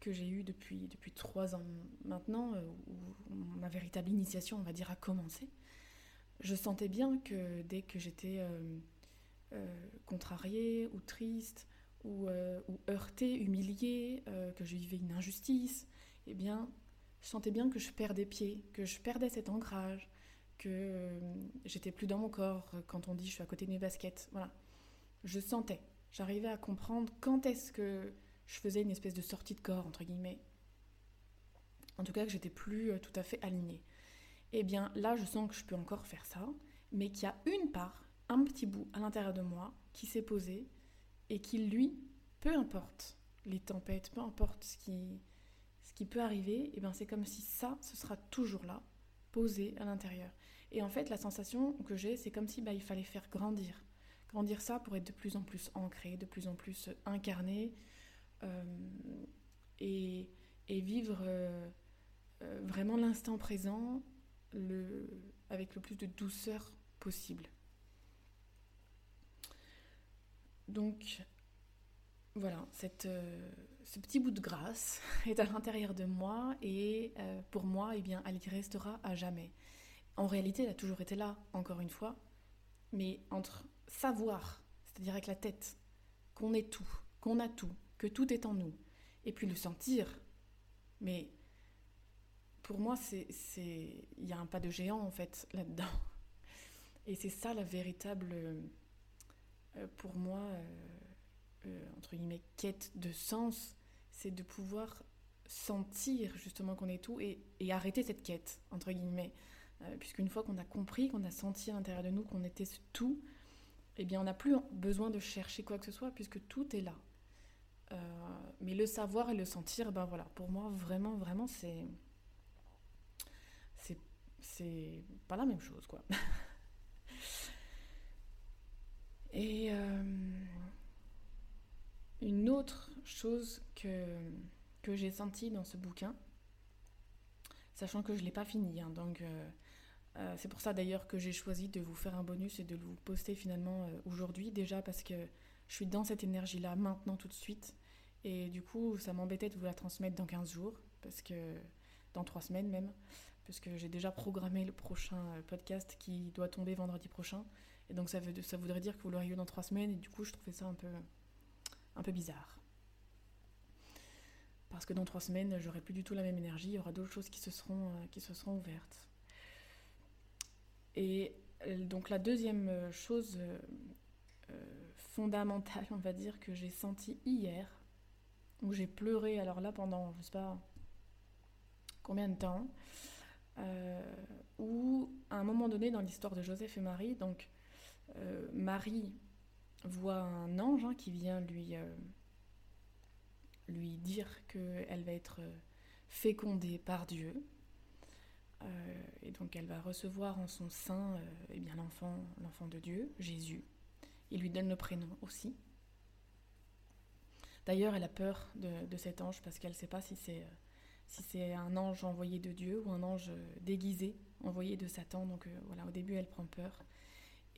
[0.00, 1.64] que j'ai eu depuis, depuis trois ans
[2.04, 2.62] maintenant, euh,
[3.30, 5.48] où ma véritable initiation, on va dire, a commencé,
[6.40, 8.78] je sentais bien que dès que j'étais euh,
[9.52, 11.66] euh, contrariée ou triste
[12.04, 12.28] ou,
[12.68, 14.22] ou heurtée, humiliée,
[14.54, 15.88] que je vivais une injustice,
[16.28, 16.70] eh bien,
[17.20, 20.08] je sentais bien que je perdais pied, que je perdais cet ancrage,
[20.58, 21.20] que euh,
[21.64, 24.28] j'étais plus dans mon corps quand on dit je suis à côté de mes baskets.
[24.32, 24.50] Voilà.
[25.24, 25.80] Je sentais,
[26.12, 28.12] j'arrivais à comprendre quand est-ce que
[28.46, 30.38] je faisais une espèce de sortie de corps, entre guillemets.
[31.98, 33.82] En tout cas, que j'étais plus euh, tout à fait alignée.
[34.52, 36.48] Eh bien, là, je sens que je peux encore faire ça,
[36.92, 40.22] mais qu'il y a une part, un petit bout à l'intérieur de moi qui s'est
[40.22, 40.66] posé
[41.28, 41.98] et qui, lui,
[42.40, 45.20] peu importe les tempêtes, peu importe ce qui,
[45.82, 48.82] ce qui peut arriver, eh bien, c'est comme si ça, ce sera toujours là,
[49.32, 50.30] posé à l'intérieur.
[50.70, 53.82] Et en fait, la sensation que j'ai, c'est comme si bah, il fallait faire grandir.
[54.28, 57.74] Grandir ça pour être de plus en plus ancré, de plus en plus incarné
[58.42, 58.64] euh,
[59.80, 60.28] et,
[60.68, 61.68] vivre euh,
[62.42, 64.02] euh, vraiment l'instant présent
[64.52, 65.08] le,
[65.48, 67.48] avec le plus de douceur possible.
[70.68, 71.22] Donc,
[72.38, 73.08] voilà, cette,
[73.84, 77.12] ce petit bout de grâce est à l'intérieur de moi et
[77.50, 79.52] pour moi, eh elle y restera à jamais.
[80.16, 82.16] En réalité, elle a toujours été là, encore une fois,
[82.92, 85.76] mais entre savoir, c'est-à-dire avec la tête,
[86.34, 86.88] qu'on est tout,
[87.20, 88.74] qu'on a tout, que tout est en nous,
[89.24, 90.20] et puis le sentir,
[91.00, 91.30] Mais
[92.62, 95.84] pour moi, c'est, il y a un pas de géant en fait là-dedans.
[97.06, 100.88] Et c'est ça la véritable, euh, pour moi, euh,
[101.66, 103.76] euh, entre guillemets, quête de sens,
[104.10, 105.02] c'est de pouvoir
[105.46, 107.40] sentir justement qu'on est tout et,
[107.70, 109.32] arrêter cette quête, entre guillemets.
[110.00, 113.22] Puisqu'une fois qu'on a compris, qu'on a senti à l'intérieur de nous qu'on était tout,
[113.96, 116.80] eh bien on n'a plus besoin de chercher quoi que ce soit puisque tout est
[116.80, 116.94] là.
[118.60, 121.86] mais le savoir et le sentir, ben voilà, pour moi vraiment, vraiment, c'est
[124.58, 126.02] c'est pas la même chose, quoi.
[129.32, 130.02] Et euh,
[132.20, 134.06] une autre chose que,
[134.82, 136.14] que j'ai sentie dans ce bouquin,
[137.74, 139.48] sachant que je ne l'ai pas fini, hein, donc euh,
[140.16, 142.76] euh, c'est pour ça d'ailleurs que j'ai choisi de vous faire un bonus et de
[142.76, 145.14] vous poster finalement aujourd'hui, déjà parce que
[145.68, 147.74] je suis dans cette énergie-là maintenant tout de suite,
[148.24, 151.34] et du coup ça m'embêtait de vous la transmettre dans 15 jours, parce que
[152.14, 152.92] dans 3 semaines même,
[153.48, 157.46] puisque j'ai déjà programmé le prochain euh, podcast qui doit tomber vendredi prochain.
[157.88, 159.96] Et donc ça, veut, ça voudrait dire que vous l'auriez eu dans trois semaines, et
[159.96, 160.88] du coup je trouvais ça un peu,
[161.96, 162.57] un peu bizarre.
[164.70, 166.92] Parce que dans trois semaines, j'aurai plus du tout la même énergie, il y aura
[166.92, 169.04] d'autres choses qui se seront, euh, ouvertes.
[170.94, 171.34] Et
[171.66, 173.40] euh, donc la deuxième chose
[174.96, 177.82] fondamentale, on va dire, que j'ai sentie hier,
[178.62, 180.58] où j'ai pleuré, alors là pendant, je sais pas
[182.02, 182.66] combien de temps,
[183.58, 184.00] euh,
[184.58, 187.48] où à un moment donné dans l'histoire de Joseph et Marie, donc
[188.16, 189.12] euh, Marie
[189.84, 191.96] voit un ange hein, qui vient lui, euh,
[193.68, 195.40] lui dire qu'elle va être
[196.08, 197.34] fécondée par Dieu.
[199.22, 203.64] et donc elle va recevoir en son sein eh bien l'enfant, l'enfant de Dieu, Jésus.
[204.30, 205.54] Il lui donne le prénom aussi.
[207.66, 210.46] D'ailleurs, elle a peur de, cet ange parce qu'elle ne sait pas si c'est
[211.06, 213.30] si c'est un ange envoyé de Dieu ou un ange
[213.62, 215.26] déguisé envoyé de Satan.
[215.26, 216.78] Donc euh, voilà, au début, elle prend peur.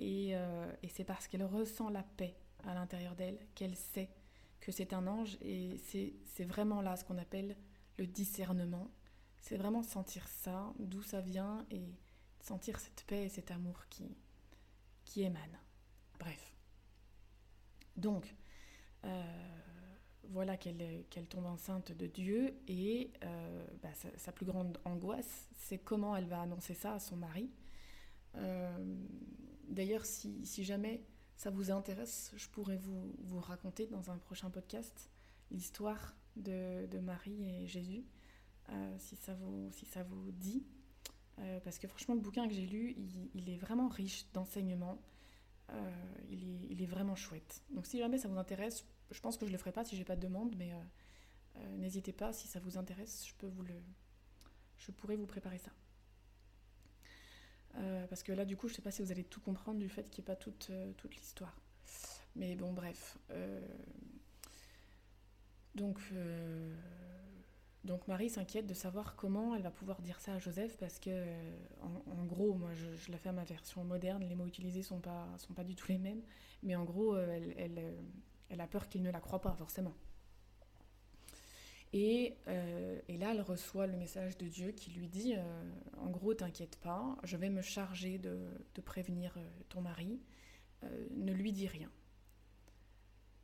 [0.01, 4.09] Euh, et, c'est parce qu'elle ressent la paix à l'intérieur d'elle qu'elle sait
[4.61, 5.37] que c'est un ange.
[5.43, 7.57] Et c'est vraiment là ce qu'on appelle
[7.99, 8.91] le discernement.
[9.41, 11.95] C'est vraiment sentir ça, d'où ça vient, et
[12.41, 14.17] sentir cette paix et cet amour qui,
[15.05, 15.59] qui émane.
[16.19, 16.55] Bref.
[17.97, 18.35] Donc,
[19.05, 19.23] euh,
[20.31, 26.17] voilà qu'elle tombe enceinte de Dieu et euh, bah, sa, plus grande angoisse, c'est comment
[26.17, 27.51] elle va annoncer ça à son mari.
[28.37, 28.79] Euh,
[29.69, 31.03] d'ailleurs, si, jamais
[31.41, 35.11] ça vous intéresse, je pourrais vous, vous raconter dans un prochain podcast
[35.51, 38.05] l'histoire de, Marie et Jésus,
[38.69, 40.63] euh, si, ça vous, si ça vous dit.
[41.65, 42.95] parce que franchement, le bouquin que j'ai lu,
[43.35, 45.01] il, est vraiment riche d'enseignements.
[46.29, 47.63] il, est, il est vraiment chouette.
[47.71, 50.05] Donc si jamais ça vous intéresse, je pense que je le ferai pas si j'ai
[50.05, 50.77] pas de demande, mais euh,
[51.57, 53.75] euh, n'hésitez pas, si ça vous intéresse, je peux vous le,
[54.79, 55.73] je pourrais vous préparer ça.
[57.77, 59.89] Euh, parce que là, du coup, je sais pas si vous allez tout comprendre du
[59.89, 61.61] fait qu'il n'y ait pas toute, toute l'histoire.
[62.37, 63.19] Mais bon, bref.
[65.75, 66.01] donc,
[67.85, 71.25] donc Marie s'inquiète de savoir comment elle va pouvoir dire ça à Joseph parce que,
[71.83, 75.01] en, gros, moi je, je, la fais à ma version moderne, les mots utilisés sont
[75.01, 76.23] pas, sont pas du tout les mêmes,
[76.63, 77.95] mais en gros, elle, elle,
[78.49, 79.95] elle a peur qu'il ne la croit pas, forcément.
[81.93, 86.09] Et, euh, et, là, elle reçoit le message de Dieu qui lui dit, euh, en
[86.09, 88.39] gros, t'inquiète pas, je vais me charger de,
[88.85, 90.21] prévenir euh, ton mari,
[91.11, 91.91] ne lui dis rien.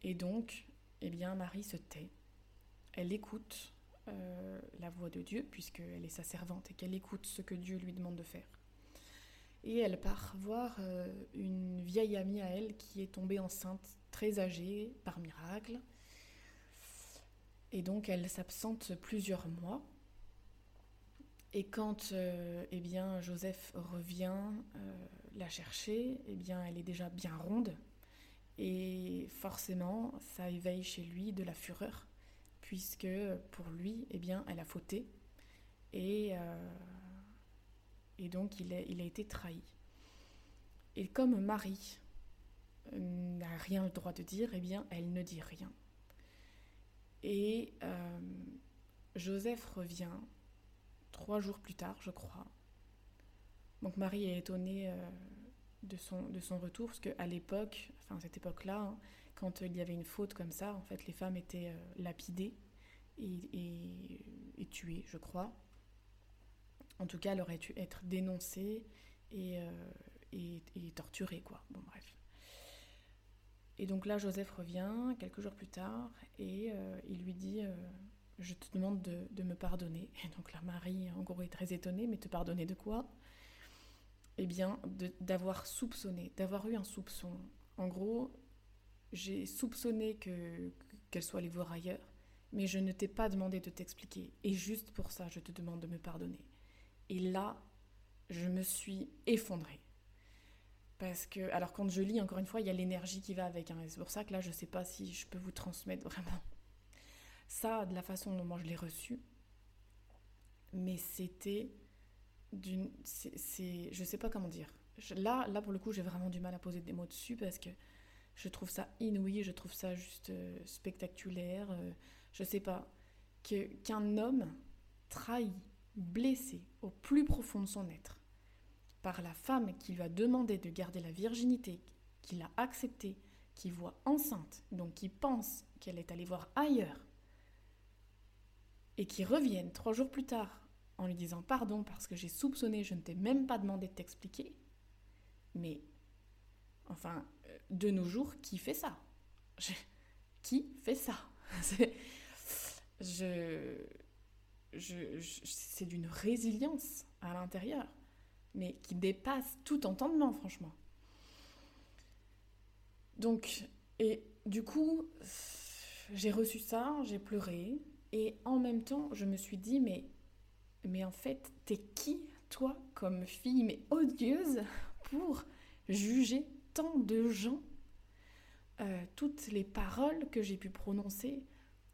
[0.02, 0.66] Et donc,
[1.02, 2.11] eh bien, Marie se tait,
[2.94, 3.74] elle écoute
[4.78, 7.92] la voix de Dieu, puisqu'elle est sa servante, et qu'elle écoute ce que Dieu lui
[7.92, 8.61] demande de faire.
[9.64, 10.80] Et elle part voir
[11.35, 15.78] une vieille amie à elle qui est tombée enceinte très âgée par miracle.
[17.72, 19.83] Et donc elle s'absente plusieurs mois.
[21.52, 24.37] Et quand euh, eh bien, Joseph revient
[24.74, 27.74] euh, la chercher, eh bien, elle est déjà bien ronde.
[28.59, 32.07] Et forcément, ça éveille chez lui de la fureur,
[32.61, 33.09] puisque
[33.52, 35.07] pour lui, eh bien, elle a fauté.
[35.94, 39.62] Et, euh, donc, il a, il a été trahi.
[40.94, 41.98] Et comme Marie
[42.92, 45.72] n'a rien le droit de dire, eh bien, elle ne dit rien.
[47.22, 48.18] Et euh,
[49.14, 50.11] Joseph revient
[51.12, 52.46] trois jours plus tard, je crois.
[53.83, 55.11] Donc Marie est étonnée euh,
[55.83, 58.98] de, son, de son retour, parce qu'à l'époque, enfin cette époque-là, hein,
[59.35, 62.55] quand il y avait une faute comme ça, en fait, les femmes étaient euh, lapidées
[63.18, 65.52] et, tuées, je crois.
[66.98, 68.85] En tout cas, elle aurait dû être dénoncée
[69.31, 69.59] et,
[70.33, 71.62] et, et torturée, quoi.
[71.70, 72.16] Bon, bref.
[73.78, 77.74] Et donc là, Joseph revient quelques jours plus tard et euh, il lui dit, euh,
[78.38, 80.08] je te demande de, me pardonner.
[80.24, 83.06] Et donc la Marie, en gros, est très étonnée, mais te pardonner de quoi?
[84.38, 84.78] Eh bien,
[85.20, 87.30] d'avoir soupçonné, d'avoir eu un soupçon.
[87.78, 88.32] En gros,
[89.12, 90.72] j'ai soupçonné que
[91.10, 92.12] qu'elle soit allée voir ailleurs,
[92.52, 94.32] mais je ne t'ai pas demandé de t'expliquer.
[94.44, 96.44] Et juste pour ça, je te demande de me pardonner.
[97.08, 97.56] Et là,
[98.28, 99.80] je me suis effondrée.
[100.98, 103.46] Parce que, alors quand je lis, encore une fois, il y a l'énergie qui va
[103.46, 103.70] avec.
[103.70, 106.04] Hein, c'est pour ça que là, je ne sais pas si je peux vous transmettre
[106.09, 106.42] vraiment
[107.48, 109.20] ça de la façon dont moi je l'ai reçu.
[110.72, 111.70] Mais c'était
[112.52, 112.90] d'une.
[113.04, 114.72] C'est, je sais pas comment dire.
[115.16, 117.59] là, là, pour le coup, j'ai vraiment du mal à poser des mots dessus parce
[117.59, 117.70] que
[118.35, 121.70] je trouve ça inouï, je trouve ça juste euh, spectaculaire.
[121.70, 121.92] Euh,
[122.32, 122.90] je sais pas.
[123.42, 124.52] Que, qu'un homme
[125.09, 125.52] trahi,
[125.94, 128.18] blessé au plus profond de son être
[129.06, 131.80] par la femme qui lui a demandé de garder la virginité,
[132.22, 133.16] qui l'a acceptée,
[133.54, 137.06] qui voit enceinte, donc qui pense qu'elle est allée voir ailleurs,
[138.96, 140.60] et qui revienne trois jours plus tard
[140.98, 143.92] en lui disant pardon parce que j'ai soupçonné, je ne t'ai même pas demandé de
[143.92, 144.56] t'expliquer.
[145.54, 145.80] Mais,
[146.88, 148.98] enfin, euh, de nos jours, qui fait ça?
[150.42, 151.14] Qui fait ça?
[153.00, 153.84] Je,
[155.44, 157.86] C'est d'une résilience à l'intérieur
[158.56, 160.72] mais qui dépasse tout entendement, franchement.
[163.18, 165.04] Donc, et du coup,
[166.12, 167.78] j'ai reçu ça, j'ai pleuré,
[168.12, 170.04] et en même temps, je me suis dit, mais,
[170.84, 174.62] mais en fait, t'es qui, toi, comme fille, mais odieuse,
[175.04, 175.44] pour
[175.88, 177.60] juger tant de gens?
[178.80, 181.42] Euh, Toutes les paroles que j'ai pu prononcer,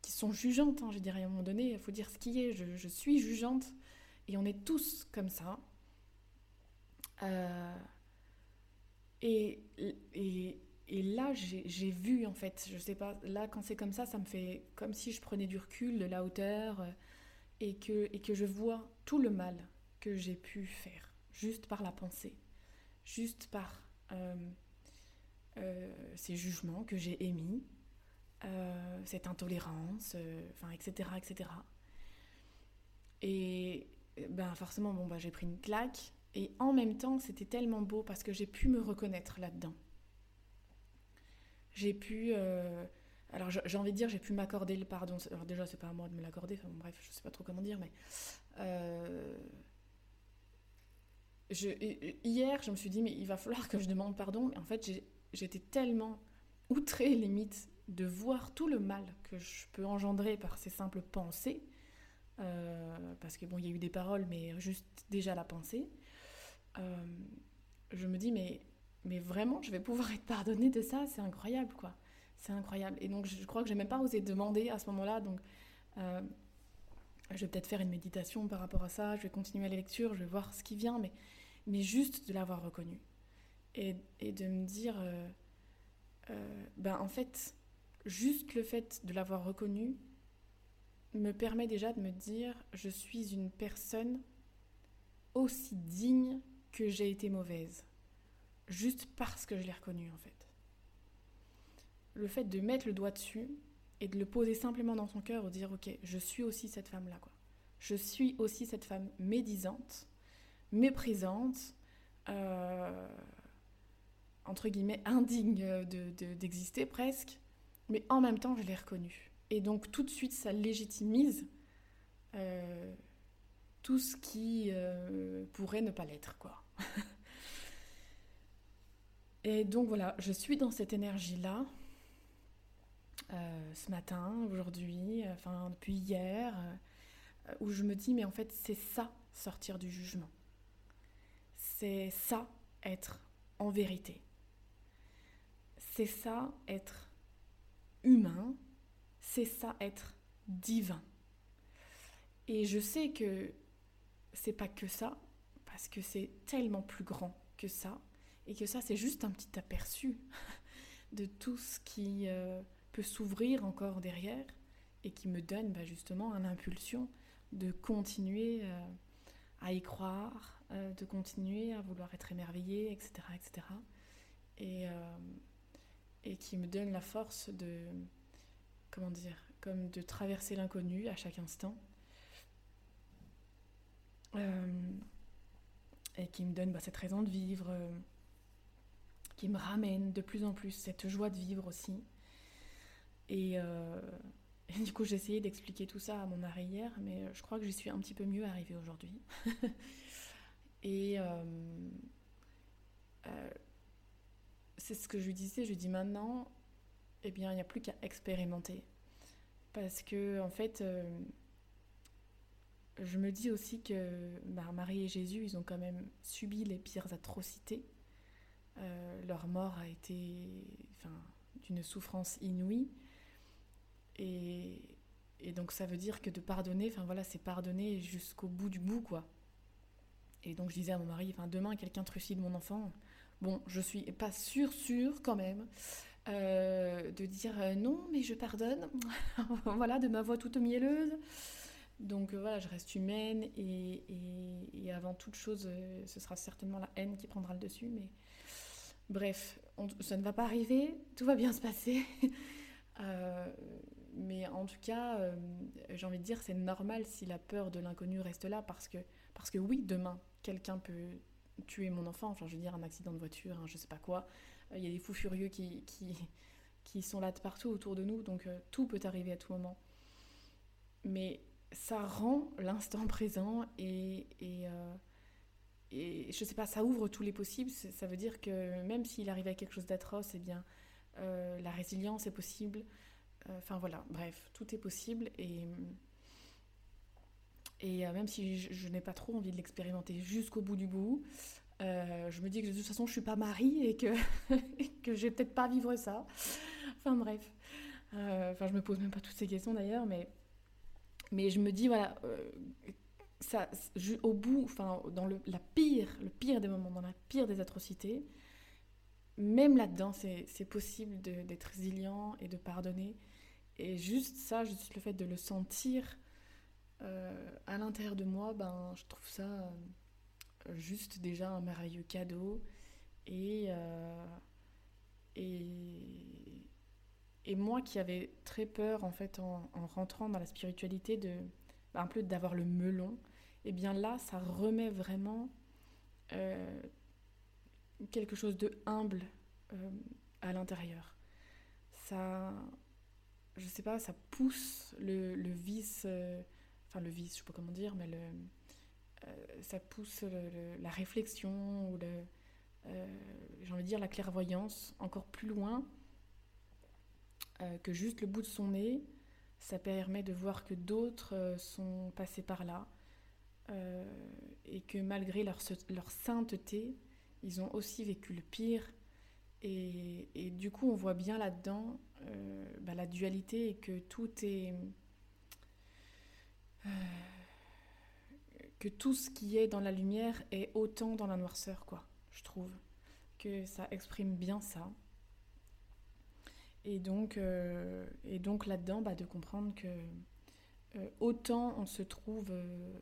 [0.00, 2.42] qui sont jugeantes, hein, je dirais à un moment donné, il faut dire ce qui
[2.42, 3.64] est, je, je suis jugeante,
[4.26, 5.60] et on est tous comme ça,
[7.22, 7.76] euh,
[9.20, 9.62] et,
[10.14, 14.06] et, et, là, j'ai vu, en fait, je sais pas, là, quand c'est comme ça,
[14.06, 16.90] ça me fait comme si je prenais du recul, de la hauteur, euh,
[17.60, 19.56] et, que, et que je vois tout le mal
[20.00, 22.36] que j'ai pu faire, juste par la pensée,
[23.04, 24.34] juste par euh,
[26.16, 27.62] ces jugements que j'ai émis,
[29.04, 30.16] cette intolérance,
[30.50, 31.48] enfin, etc., etc.
[33.20, 33.86] Et
[34.30, 38.02] ben forcément, bon, bah, j'ai pris une claque, et en même temps, c'était tellement beau
[38.02, 39.74] parce que j'ai pu me reconnaître là-dedans.
[41.72, 42.32] J'ai pu.
[42.34, 42.84] Euh,
[43.32, 45.16] alors, j'ai envie de dire, j'ai pu m'accorder le pardon.
[45.30, 46.58] Alors, déjà, c'est pas à moi de me l'accorder.
[46.74, 47.90] Bref, je sais pas trop comment dire, mais.
[48.58, 49.36] Euh,
[52.24, 54.50] hier, je me suis dit, mais il va falloir que je demande pardon.
[54.56, 54.90] En fait,
[55.32, 56.18] j'étais tellement
[56.70, 61.62] outrée, limite, de voir tout le mal que je peux engendrer par ces simples pensées.
[62.40, 65.90] Euh, parce que bon, il y a eu des paroles, mais juste déjà la pensée.
[66.78, 67.04] Euh,
[67.92, 68.60] je me dis, mais,
[69.04, 71.94] mais vraiment, je vais pouvoir être pardonnée de ça, c'est incroyable, quoi.
[72.38, 72.96] C'est incroyable.
[73.00, 75.20] Et donc, je crois que j'ai même pas osé demander à ce moment-là.
[75.20, 75.40] Donc,
[75.98, 76.20] euh,
[77.30, 79.16] je vais peut-être faire une méditation par rapport à ça.
[79.16, 81.12] Je vais continuer la lecture, je vais voir ce qui vient, mais,
[81.66, 83.00] mais juste de l'avoir reconnu.
[83.74, 84.94] Et, et, de me dire,
[86.30, 87.54] euh, ben en fait,
[88.04, 89.96] juste le fait de l'avoir reconnu
[91.14, 94.20] me permet déjà de me dire, je suis une personne
[95.34, 96.40] aussi digne
[96.72, 97.84] que j'ai été mauvaise.
[98.68, 100.48] Juste parce que je l'ai reconnu en fait.
[102.14, 103.48] Le fait de mettre le doigt dessus
[104.00, 106.88] et de le poser simplement dans son cœur ou dire ok, je suis aussi cette
[106.88, 107.32] femme-là quoi.
[107.78, 110.08] Je suis aussi cette femme médisante,
[110.70, 111.74] méprisante,
[112.28, 113.08] euh,
[114.44, 115.84] entre guillemets indigne
[116.38, 117.38] d'exister presque,
[117.88, 119.32] mais en même temps je l'ai reconnu.
[119.50, 121.46] Et donc tout de suite ça légitimise
[122.34, 122.94] euh,
[123.82, 126.61] tout ce qui euh, pourrait ne pas l'être quoi.
[129.44, 131.66] Et donc voilà, je suis dans cette énergie-là.
[133.32, 136.54] Euh, ce matin, aujourd'hui, enfin depuis hier,
[137.48, 140.28] euh, où je me dis, mais en fait, c'est ça, sortir du jugement.
[141.56, 142.48] C'est ça,
[142.82, 143.20] être
[143.58, 144.20] en vérité.
[145.94, 147.10] C'est ça, être
[148.04, 148.54] humain.
[149.20, 150.14] C'est ça, être
[150.46, 151.02] divin.
[152.48, 153.52] Et je sais que
[154.32, 155.16] c'est pas que ça,
[155.72, 157.98] parce que c'est tellement plus grand que ça,
[158.46, 160.18] et que ça c'est juste un petit aperçu
[161.12, 162.60] de tout ce qui euh,
[162.92, 164.44] peut s'ouvrir encore derrière,
[165.02, 167.08] et qui me donne bah, justement une impulsion
[167.52, 168.86] de continuer euh,
[169.62, 173.12] à y croire, euh, de continuer à vouloir être émerveillé, etc.
[173.34, 173.66] etc.
[174.58, 174.86] Et,
[176.22, 177.88] et qui me donne la force de,
[178.92, 181.74] comment dire, comme de traverser l'inconnu à chaque instant
[186.16, 187.90] et qui me donne bah, cette raison de vivre, euh,
[189.36, 192.04] qui me ramène de plus en plus cette joie de vivre aussi.
[193.28, 194.00] Et, euh,
[194.68, 197.58] Et du coup, j'ai essayé d'expliquer tout ça à mon mari hier, mais je crois
[197.58, 199.20] que j'y suis un petit peu mieux arrivée aujourd'hui.
[200.82, 201.18] et
[204.78, 206.50] c'est ce que je lui disais, je lui dis maintenant,
[207.22, 208.82] eh bien, il n'y a plus qu'à expérimenter.
[209.72, 210.82] Parce que, en fait,
[213.00, 216.78] je me dis aussi que bah, Marie et Jésus, ils ont quand même subi les
[216.78, 217.84] pires atrocités.
[218.78, 220.66] Euh, leur mort a été
[221.64, 222.90] d'une souffrance inouïe.
[224.18, 224.82] Et,
[225.56, 229.00] donc ça veut dire que de pardonner, enfin voilà, c'est pardonner jusqu'au bout du bout,
[229.00, 229.26] quoi.
[230.44, 232.92] Et donc je disais à mon mari, enfin demain quelqu'un trucide mon enfant,
[233.40, 235.66] bon, je suis pas sûre, sûre quand même,
[236.28, 238.88] euh, de dire euh, non, mais je pardonne,
[239.64, 241.12] voilà, de ma voix toute mielleuse.
[242.00, 244.02] Donc euh, voilà, je reste humaine et,
[244.92, 247.86] avant toute chose, euh, ce sera certainement la haine qui prendra le dessus.
[247.86, 248.08] Mais
[249.08, 249.58] bref,
[250.00, 252.04] ça ne va pas arriver, tout va bien se passer.
[253.00, 253.50] Euh,
[254.12, 255.18] mais en tout cas,
[255.88, 258.98] j'ai envie de dire, c'est normal si la peur de l'inconnu reste là parce que,
[259.32, 261.08] parce que oui, demain, quelqu'un peut
[261.66, 263.96] tuer mon enfant, enfin je veux dire un accident de voiture, je je sais pas
[263.96, 264.28] quoi.
[264.74, 266.14] Il y a des fous furieux qui, qui,
[266.84, 269.78] qui sont là de partout autour de nous, donc tout peut arriver à tout moment.
[271.04, 271.40] Mais
[271.72, 274.94] ça rend l'instant présent et, et, euh,
[275.90, 277.70] et, je sais pas, ça ouvre tous les possibles.
[277.70, 280.64] Ça veut dire que même s'il arrive à quelque chose d'atroce, eh bien,
[281.18, 282.84] euh, la résilience est possible.
[283.48, 285.68] Euh, enfin voilà, bref, tout est possible et,
[287.80, 291.24] et même si je, n'ai pas trop envie de l'expérimenter jusqu'au bout du bout,
[291.80, 294.14] je me dis que de toute façon je suis pas Marie et que,
[295.02, 296.24] que je vais peut-être pas vivre ça.
[297.00, 297.40] Enfin bref.
[298.12, 300.28] Enfin, je me pose même pas toutes ces questions d'ailleurs, mais
[301.32, 302.36] mais je me dis, voilà, euh,
[303.40, 303.68] ça,
[304.22, 307.58] au bout, enfin, dans le, la pire, le pire des moments, dans la pire des
[307.58, 308.24] atrocités,
[309.38, 313.16] même là-dedans, c'est possible d'être résilient et de pardonner.
[313.78, 316.04] Et juste ça, juste le fait de le sentir
[317.00, 322.62] euh, à l'intérieur de moi, ben, je trouve ça euh, juste déjà un merveilleux cadeau.
[323.26, 323.70] Et,
[325.36, 325.66] et,
[327.46, 331.36] et moi qui avais très peur en fait en, rentrant dans la spiritualité de
[331.94, 333.18] bah, un d'avoir le melon,
[333.64, 335.48] et eh bien là ça remet vraiment
[336.32, 336.82] euh,
[338.10, 339.22] quelque chose de humble
[339.72, 339.90] euh,
[340.40, 341.16] à l'intérieur.
[341.92, 342.52] Ça,
[343.56, 346.42] je sais pas, ça pousse le, vice, euh,
[346.88, 348.08] enfin le vice, je sais pas comment dire, mais
[349.60, 350.24] ça pousse
[350.80, 351.98] la réflexion ou
[353.62, 355.84] j'ai envie de dire la clairvoyance encore plus loin
[357.62, 359.04] euh, que juste le bout de son nez,
[359.58, 362.88] ça permet de voir que d'autres euh, sont passés par là
[363.70, 364.04] euh,
[364.64, 365.58] et que malgré leur,
[365.90, 366.96] leur, sainteté,
[367.44, 368.82] ils ont aussi vécu le pire.
[369.64, 370.26] Et,
[370.58, 372.00] du coup, on voit bien là-dedans
[372.80, 374.74] bah, la dualité et que tout est...
[378.80, 382.42] que tout ce qui est dans la lumière est autant dans la noirceur, quoi, je
[382.42, 382.72] trouve.
[383.38, 384.90] Que ça exprime bien ça.
[386.84, 388.06] Et donc, euh,
[388.40, 389.86] donc là-dedans, bah, de comprendre que
[390.96, 393.00] euh, autant on se trouve euh,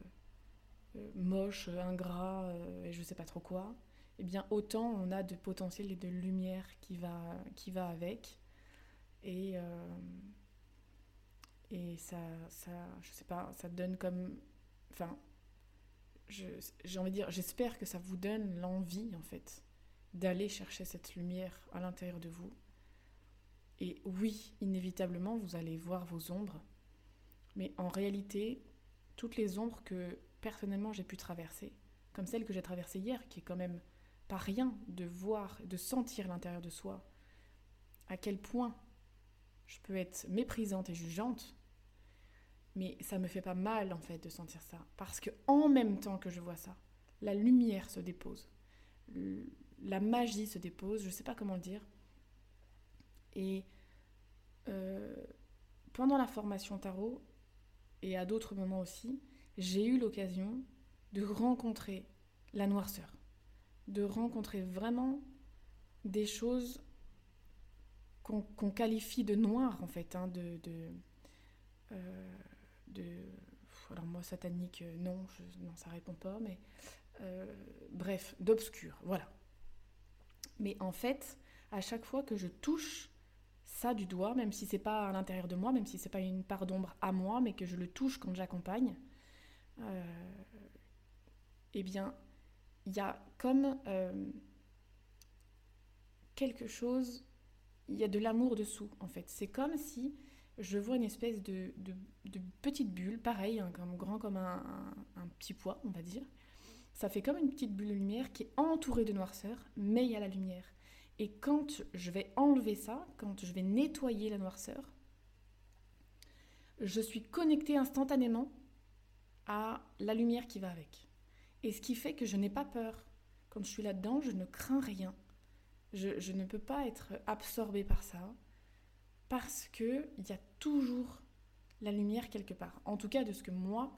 [1.15, 2.53] moche, ingrat
[2.85, 3.75] et je sais pas trop quoi,
[4.19, 7.89] et eh bien autant on a de potentiel et de lumière qui va, qui va
[7.89, 8.39] avec.
[9.23, 9.57] Et,
[11.71, 12.17] et ça,
[12.49, 12.71] ça,
[13.03, 14.35] je sais pas, ça donne comme.
[14.93, 15.17] Enfin,
[16.29, 19.63] j'ai envie de dire, j'espère que ça vous donne l'envie en fait
[20.15, 22.51] d'aller chercher cette lumière à l'intérieur de vous
[23.81, 26.63] et oui, inévitablement, vous allez voir vos ombres.
[27.57, 28.63] Mais en réalité,
[29.17, 31.73] toutes les ombres que personnellement j'ai pu traverser,
[32.13, 33.81] comme celle que j'ai traversée hier, qui est quand même
[34.29, 37.05] pas rien de voir, de sentir l'intérieur de soi,
[38.09, 38.77] à quel point
[39.67, 41.57] je peux être méprisante et jugeante,
[42.77, 45.99] mais ça me fait pas mal en fait de sentir ça, parce que en même
[45.99, 46.77] temps que je vois ça,
[47.23, 48.49] la lumière se dépose,
[49.83, 51.83] la magie se dépose, je sais pas comment le dire,
[53.35, 53.65] et
[54.69, 55.15] euh,
[55.93, 57.23] pendant la formation tarot,
[58.03, 59.21] et à d'autres moments aussi,
[59.59, 60.63] j'ai eu l'occasion
[61.13, 62.07] de rencontrer
[62.55, 63.17] la noirceur,
[63.89, 65.21] de rencontrer vraiment
[66.05, 66.83] des choses
[68.23, 70.61] qu'on qualifie de noires en fait, hein, de,
[71.93, 73.27] euh,
[73.91, 75.27] alors moi satanique euh, non,
[75.59, 76.59] non ça répond pas, mais
[77.91, 79.29] bref, d'obscur, voilà.
[80.59, 81.37] Mais en fait,
[81.73, 83.11] à chaque fois que je touche
[83.81, 86.21] ça du doigt, même si c'est pas à l'intérieur de moi, même si c'est pas
[86.21, 88.95] une part d'ombre à moi, mais que je le touche quand j'accompagne,
[89.81, 90.05] euh,
[91.73, 92.15] eh bien,
[92.85, 94.31] il y a comme euh,
[96.35, 97.25] quelque chose,
[97.89, 99.31] il y a de l'amour dessous, en fait.
[99.31, 100.15] C'est comme si
[100.59, 101.73] je vois une espèce de,
[102.61, 104.93] petite bulle, pareil, hein, comme grand comme un,
[105.39, 106.27] petit pois, on va dire.
[106.93, 110.11] Ça fait comme une petite bulle de lumière qui est entourée de noirceur, mais il
[110.11, 110.65] y a la lumière.
[111.21, 114.91] Et quand je vais enlever ça, quand je vais nettoyer la noirceur,
[116.81, 118.51] je suis connectée instantanément
[119.47, 121.11] à la lumière qui va avec.
[121.63, 123.05] Et ce qui fait que je n'ai pas peur.
[123.51, 125.15] Quand je suis là-dedans, je ne crains rien.
[125.93, 128.35] Je, ne peux pas être absorbée par ça
[129.29, 131.21] parce qu'il y a toujours
[131.83, 132.81] la lumière quelque part.
[132.87, 133.93] En tout cas, de ce que moi,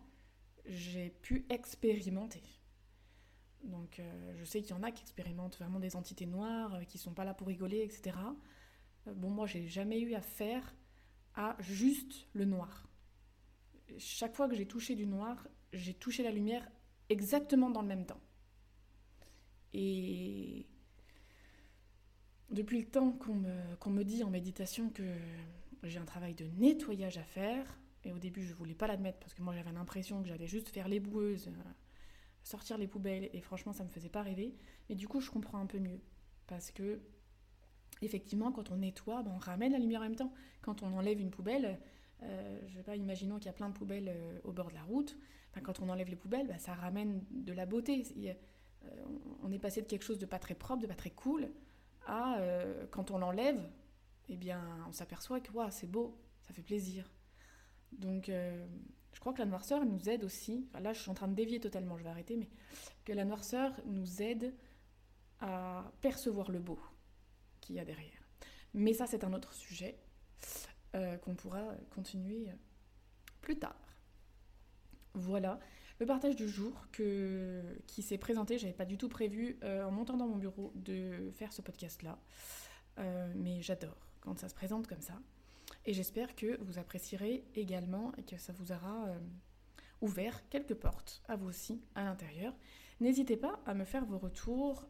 [0.64, 2.42] j'ai pu expérimenter.
[3.64, 6.84] Donc, euh, je sais qu'il y en a qui expérimentent vraiment des entités noires, euh,
[6.84, 8.16] qui sont pas là pour rigoler, etc.
[9.06, 10.74] Euh, bon, moi, j'ai jamais eu affaire
[11.34, 12.88] à juste le noir.
[13.98, 16.68] Chaque fois que j'ai touché du noir, j'ai touché la lumière
[17.08, 18.20] exactement dans le même temps.
[19.74, 20.66] Et
[22.50, 25.04] depuis le temps qu'on me, dit en méditation que
[25.82, 29.32] j'ai un travail de nettoyage à faire, et au début je voulais pas l'admettre parce
[29.32, 31.72] que moi j'avais l'impression que j'allais juste faire les boueuses, euh,
[32.42, 34.54] sortir les poubelles, et franchement ça me faisait pas rêver.
[34.88, 36.00] Mais du coup je comprends un peu mieux
[36.46, 37.00] parce que
[38.00, 40.32] effectivement quand on nettoie, ben, on ramène la lumière en même temps.
[40.60, 41.78] Quand on enlève une poubelle,
[42.22, 44.74] euh, je sais pas, imaginons qu'il y a plein de poubelles euh, au bord de
[44.74, 45.16] la route,
[45.54, 48.04] ben, quand on enlève les poubelles, ben, ça ramène de la beauté.
[49.42, 51.48] on est passé de quelque chose de pas très propre, de pas très cool,
[52.06, 53.60] à euh, quand on l'enlève,
[54.28, 57.10] eh bien, on s'aperçoit que c'est beau, ça fait plaisir.
[57.92, 58.66] Donc, euh,
[59.12, 60.68] je crois que la noirceur nous aide aussi.
[60.80, 62.48] là, je suis en train de dévier totalement, je vais arrêter, mais
[63.04, 64.54] que la noirceur nous aide
[65.40, 66.78] à percevoir le beau
[67.60, 68.28] qu'il y a derrière.
[68.74, 69.98] Mais ça, c'est un autre sujet
[70.94, 72.48] euh, qu'on pourra continuer
[73.40, 73.76] plus tard.
[75.14, 75.58] Voilà
[76.02, 78.58] le partage du jour qui s'est présenté.
[78.58, 82.18] J'avais pas du tout prévu euh, en montant dans mon bureau de faire ce podcast-là.
[82.98, 85.14] Euh, mais j'adore quand ça se présente comme ça.
[85.84, 89.18] Et j'espère que vous apprécierez également et que ça vous aura euh,
[90.00, 92.54] ouvert quelques portes à vous aussi à l'intérieur.
[93.00, 94.86] N'hésitez pas à me faire vos retours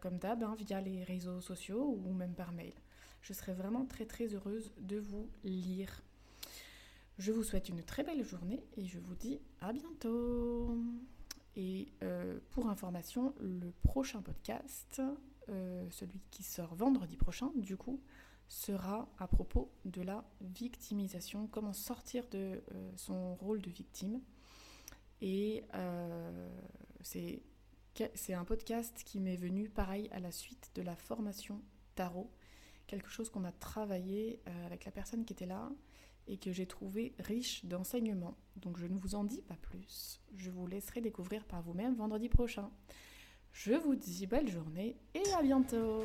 [0.00, 2.72] comme d'hab hein, via les réseaux sociaux ou même par mail.
[3.22, 6.02] Je serai vraiment très très heureuse de vous lire.
[7.18, 10.78] Je vous souhaite une très belle journée et je vous dis à bientôt.
[11.56, 15.02] Et euh, pour information, le prochain podcast,
[15.48, 18.00] euh, celui qui sort vendredi prochain, du coup,
[18.48, 24.20] sera à propos de la victimisation, comment sortir de euh, son rôle de victime.
[25.20, 25.64] Et
[27.02, 31.60] c'est un podcast qui m'est venu pareil à la suite de la formation
[31.96, 32.30] tarot,
[32.86, 35.70] quelque chose qu'on a travaillé avec la personne qui était là
[36.28, 38.36] et que j'ai trouvé riche d'enseignements.
[38.56, 40.20] Donc je ne vous en dis pas plus.
[40.36, 42.70] Je vous laisserai découvrir par vous-même vendredi prochain.
[43.52, 46.04] Je vous dis belle journée et à bientôt